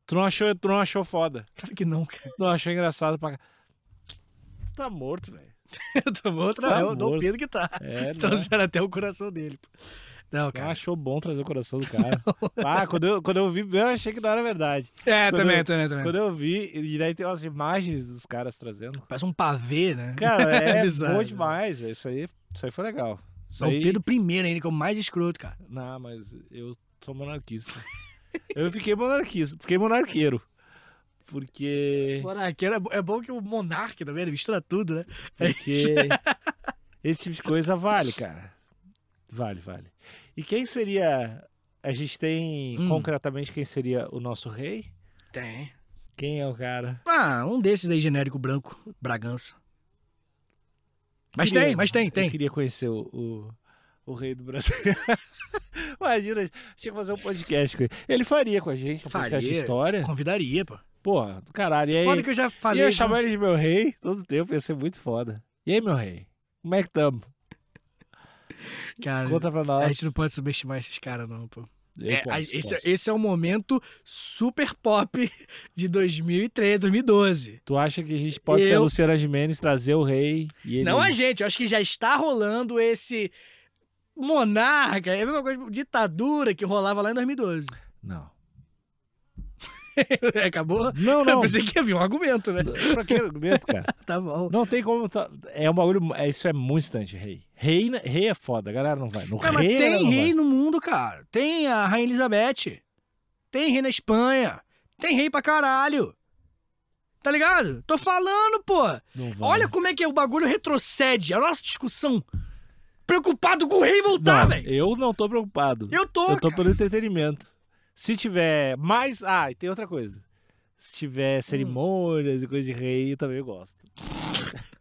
[0.07, 1.45] Tu não achou, tu não achou foda.
[1.55, 2.31] Claro que não, cara.
[2.39, 3.37] Não achou engraçado pra.
[3.37, 5.52] Tu tá morto, velho.
[6.05, 7.19] Eu tô outra, Tá é o.
[7.19, 7.69] Pedro que tá.
[7.82, 9.59] É, não, Trouxeram até o coração dele.
[10.32, 10.71] Não, não cara.
[10.71, 12.19] achou bom trazer o coração do cara.
[12.65, 14.91] Ah, quando eu, quando eu vi, eu achei que não era verdade.
[15.05, 16.03] É, Quando também, eu- também, também.
[16.03, 18.99] Quando eu vi, e daí tem umas imagens dos caras trazendo.
[19.07, 20.15] Parece um pavê, né?
[20.17, 21.26] Cara, é bizarro, bom né?
[21.26, 21.82] demais.
[21.82, 23.19] Isso aí, isso aí foi legal.
[23.49, 23.84] Isso aí...
[23.84, 25.55] Pedro I ainda, que é o mais escroto, cara.
[25.69, 27.71] Não, mas eu sou monarquista.
[28.55, 30.41] eu fiquei monarquista, fiquei monarqueiro.
[31.34, 32.19] Porque.
[32.21, 35.05] Monarqueiro é bo- é bom que o monarca também, ele mistura tudo, né?
[35.36, 35.95] Porque
[37.03, 38.53] esse tipo de coisa vale, cara.
[39.27, 39.88] Vale, vale.
[40.38, 41.43] E quem seria.
[41.81, 42.88] A gente tem Hum.
[42.88, 44.86] concretamente quem seria o nosso rei?
[45.31, 45.71] Tem.
[46.15, 47.01] Quem é o cara?
[47.05, 49.55] Ah, um desses aí genérico branco, Bragança.
[51.36, 52.29] Mas Queria- tem, mas tem, Eu tem.
[52.29, 53.49] queria conhecer o, o,
[54.05, 54.73] o rei do Brasil.
[55.99, 57.91] Imagina, tinha que fazer um podcast com ele.
[58.07, 59.59] Ele faria com a gente um podcast de Faria.
[59.61, 60.03] história.
[60.03, 60.77] Convidaria, pô.
[61.01, 61.91] Porra, do caralho.
[61.91, 62.81] E aí, Foda que eu já falei.
[62.81, 62.91] ia né?
[62.91, 65.43] chamar ele de meu rei todo tempo, ia ser muito foda.
[65.65, 66.25] E aí, meu rei?
[66.61, 67.21] Como é que tamo?
[69.01, 69.85] Cara, Conta pra nós.
[69.85, 71.67] a gente não pode subestimar esses caras, não, pô.
[71.97, 72.89] Eu É, posso, esse, posso.
[72.89, 75.31] esse é o momento super pop
[75.75, 77.61] de 2003, 2012.
[77.65, 80.77] Tu acha que a gente pode ser a Eu- Luciana Gimenez, trazer o rei e
[80.77, 80.83] ele...
[80.85, 83.31] Não a gente, eu acho que já está rolando esse
[84.16, 87.68] monarca, é a mesma coisa, ditadura que rolava lá em 2012.
[88.01, 88.32] Não.
[90.45, 90.91] Acabou?
[90.95, 91.39] Não, Eu não.
[91.41, 92.64] pensei que havia um argumento, né?
[92.93, 93.86] pra que argumento, cara?
[94.05, 94.49] Tá bom.
[94.51, 95.07] Não tem como...
[95.07, 96.14] tá- É um bagulho...
[96.16, 97.43] É, isso é muito instante, rei.
[97.53, 99.26] Rei, né- rei é foda, a galera não vai.
[99.28, 101.26] No mas rei, tem não rei no mundo, cara.
[101.32, 102.82] Tem a Rainha Elizabeth.
[103.51, 104.59] Tem rei na Espanha.
[104.99, 106.16] Tem rei pra caralho.
[107.22, 107.84] Tá ligado?
[107.88, 108.82] Tô falando, pô.
[109.16, 109.49] Não vai.
[109.49, 111.34] Olha como é que o bagulho retrocede.
[111.34, 112.22] A nossa discussão.
[113.05, 114.67] Preocupado com o rei voltar, velho.
[114.69, 115.89] eu não tô preocupado.
[115.91, 116.55] Eu tô, Eu tô cara.
[116.55, 117.53] pelo entretenimento.
[117.95, 119.23] Se tiver mais.
[119.23, 120.23] Ah, e tem outra coisa.
[120.77, 121.41] Se tiver Hum.
[121.43, 123.85] cerimônias e coisa de rei, eu também gosto.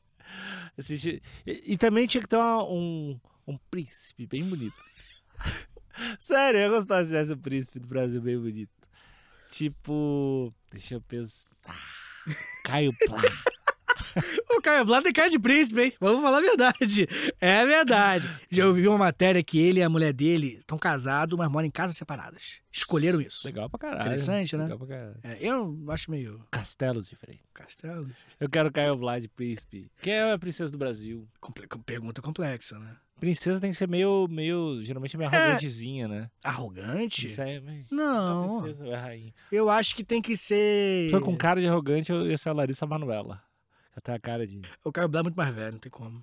[1.47, 4.75] E, e também tinha que ter uma- um, um príncipe bem bonito.
[6.19, 8.71] Sério, eu ia gostar se tivesse um príncipe do Brasil bem bonito.
[9.51, 10.53] Tipo.
[10.71, 11.77] Deixa eu pensar.
[12.65, 13.21] Caio Plá.
[14.63, 15.93] Caio tem cara de príncipe, hein?
[16.01, 17.09] Vamos falar a verdade.
[17.41, 18.31] É verdade.
[18.51, 21.71] Já ouvi uma matéria que ele e a mulher dele estão casados, mas moram em
[21.71, 22.61] casas separadas.
[22.71, 23.47] Escolheram isso.
[23.47, 24.01] Legal pra caralho.
[24.03, 24.65] Interessante, né?
[24.65, 25.17] Legal pra caralho.
[25.25, 26.41] É, eu acho meio.
[26.51, 27.45] Castelos diferentes.
[27.53, 28.27] Castelos.
[28.41, 29.91] Eu quero Caio de príncipe.
[30.01, 31.29] Quem é a princesa do Brasil?
[31.41, 32.97] Comple- Pergunta complexa, né?
[33.19, 35.37] Princesa tem que ser meio, meio geralmente meio É.
[35.37, 36.31] arrogantezinha, né?
[36.43, 37.27] Arrogante?
[37.29, 37.85] Isso aí é meio...
[37.91, 38.59] Não.
[38.59, 39.35] A princesa é rainha.
[39.51, 41.07] Eu acho que tem que ser.
[41.07, 42.87] Se for com cara de arrogante, eu ia ser a Larissa
[43.93, 43.97] Manoela.
[43.97, 44.61] Até a cara de...
[44.85, 46.23] O Caio Blá é muito mais velho, não tem como.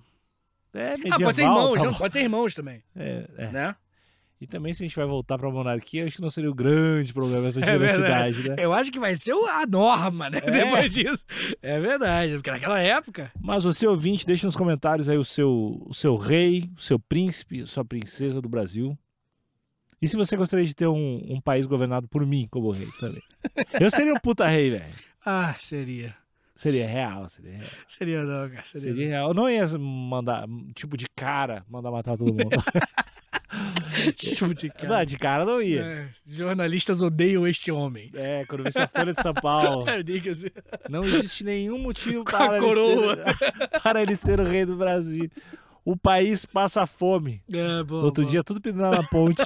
[0.72, 1.18] É, Ah, medieval.
[1.20, 3.48] pode ser irmãos, tá pode ser irmãos também, É, é.
[3.50, 3.76] né?
[4.40, 7.12] E também se a gente vai voltar pra monarquia, acho que não seria o grande
[7.12, 8.54] problema essa É diversidade, né?
[8.58, 10.38] Eu acho que vai ser a norma, né?
[10.42, 10.50] É.
[10.50, 11.26] Depois disso.
[11.60, 13.30] É verdade, porque naquela época.
[13.38, 17.66] Mas você ouvinte, deixa nos comentários aí o seu, o seu rei, o seu príncipe,
[17.66, 18.96] sua princesa do Brasil.
[20.00, 23.22] E se você gostaria de ter um, um país governado por mim como rei também.
[23.78, 24.94] Eu seria um puta rei, velho.
[25.22, 26.16] Ah, seria.
[26.60, 27.70] Seria real, seria real.
[27.86, 28.62] Seria não, cara.
[28.64, 29.28] Seria, Seria real.
[29.28, 32.50] Eu não ia mandar, tipo, de cara, mandar matar todo mundo.
[34.16, 34.88] Tipo de cara.
[34.88, 35.82] Não, de cara não ia.
[35.82, 38.10] É, jornalistas odeiam este homem.
[38.14, 39.84] É, quando vê a Folha de São Paulo.
[40.30, 40.48] Assim,
[40.88, 45.28] Não existe nenhum motivo Com para ele, ser, para ele ser o rei do Brasil.
[45.84, 47.42] O país passa fome.
[47.52, 48.30] É, bom, outro bom.
[48.30, 49.42] dia, tudo pendurado na ponte.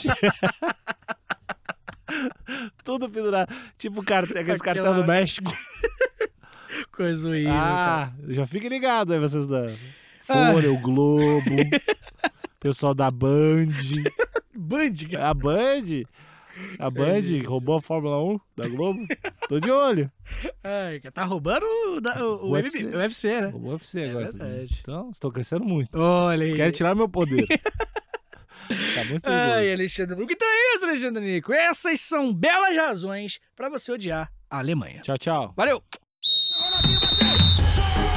[2.84, 3.52] tudo pendurado.
[3.78, 5.50] Tipo aqueles Aquela- cartão do México.
[6.92, 7.52] Coisa horrível.
[7.52, 9.66] Ah, já fiquem ligados aí, vocês da
[10.28, 10.52] Ah.
[10.52, 11.44] Folha, o Globo,
[12.60, 13.66] pessoal da Band.
[14.54, 15.28] Band, cara.
[15.30, 16.02] A Band.
[16.78, 19.04] A Band roubou a Fórmula 1 da Globo.
[19.48, 20.10] Tô de olho.
[20.62, 22.84] Ai, tá roubando o, da- o, o, UFC.
[22.84, 23.46] O UFC, né?
[23.48, 24.30] Roubou o UFC É agora.
[24.30, 24.78] verdade.
[24.80, 26.00] Então, estou crescendo muito.
[26.00, 26.48] Olha aí.
[26.50, 27.44] Eles querem tirar meu poder.
[28.94, 29.26] tá muito.
[29.26, 30.32] Ai, Alexandre Bruco.
[30.32, 31.52] Então é isso, Alexandre Nico.
[31.52, 35.00] Essas são belas razões pra você odiar a Alemanha.
[35.02, 35.52] Tchau, tchau.
[35.56, 35.82] Valeu!
[36.60, 38.13] Bateu!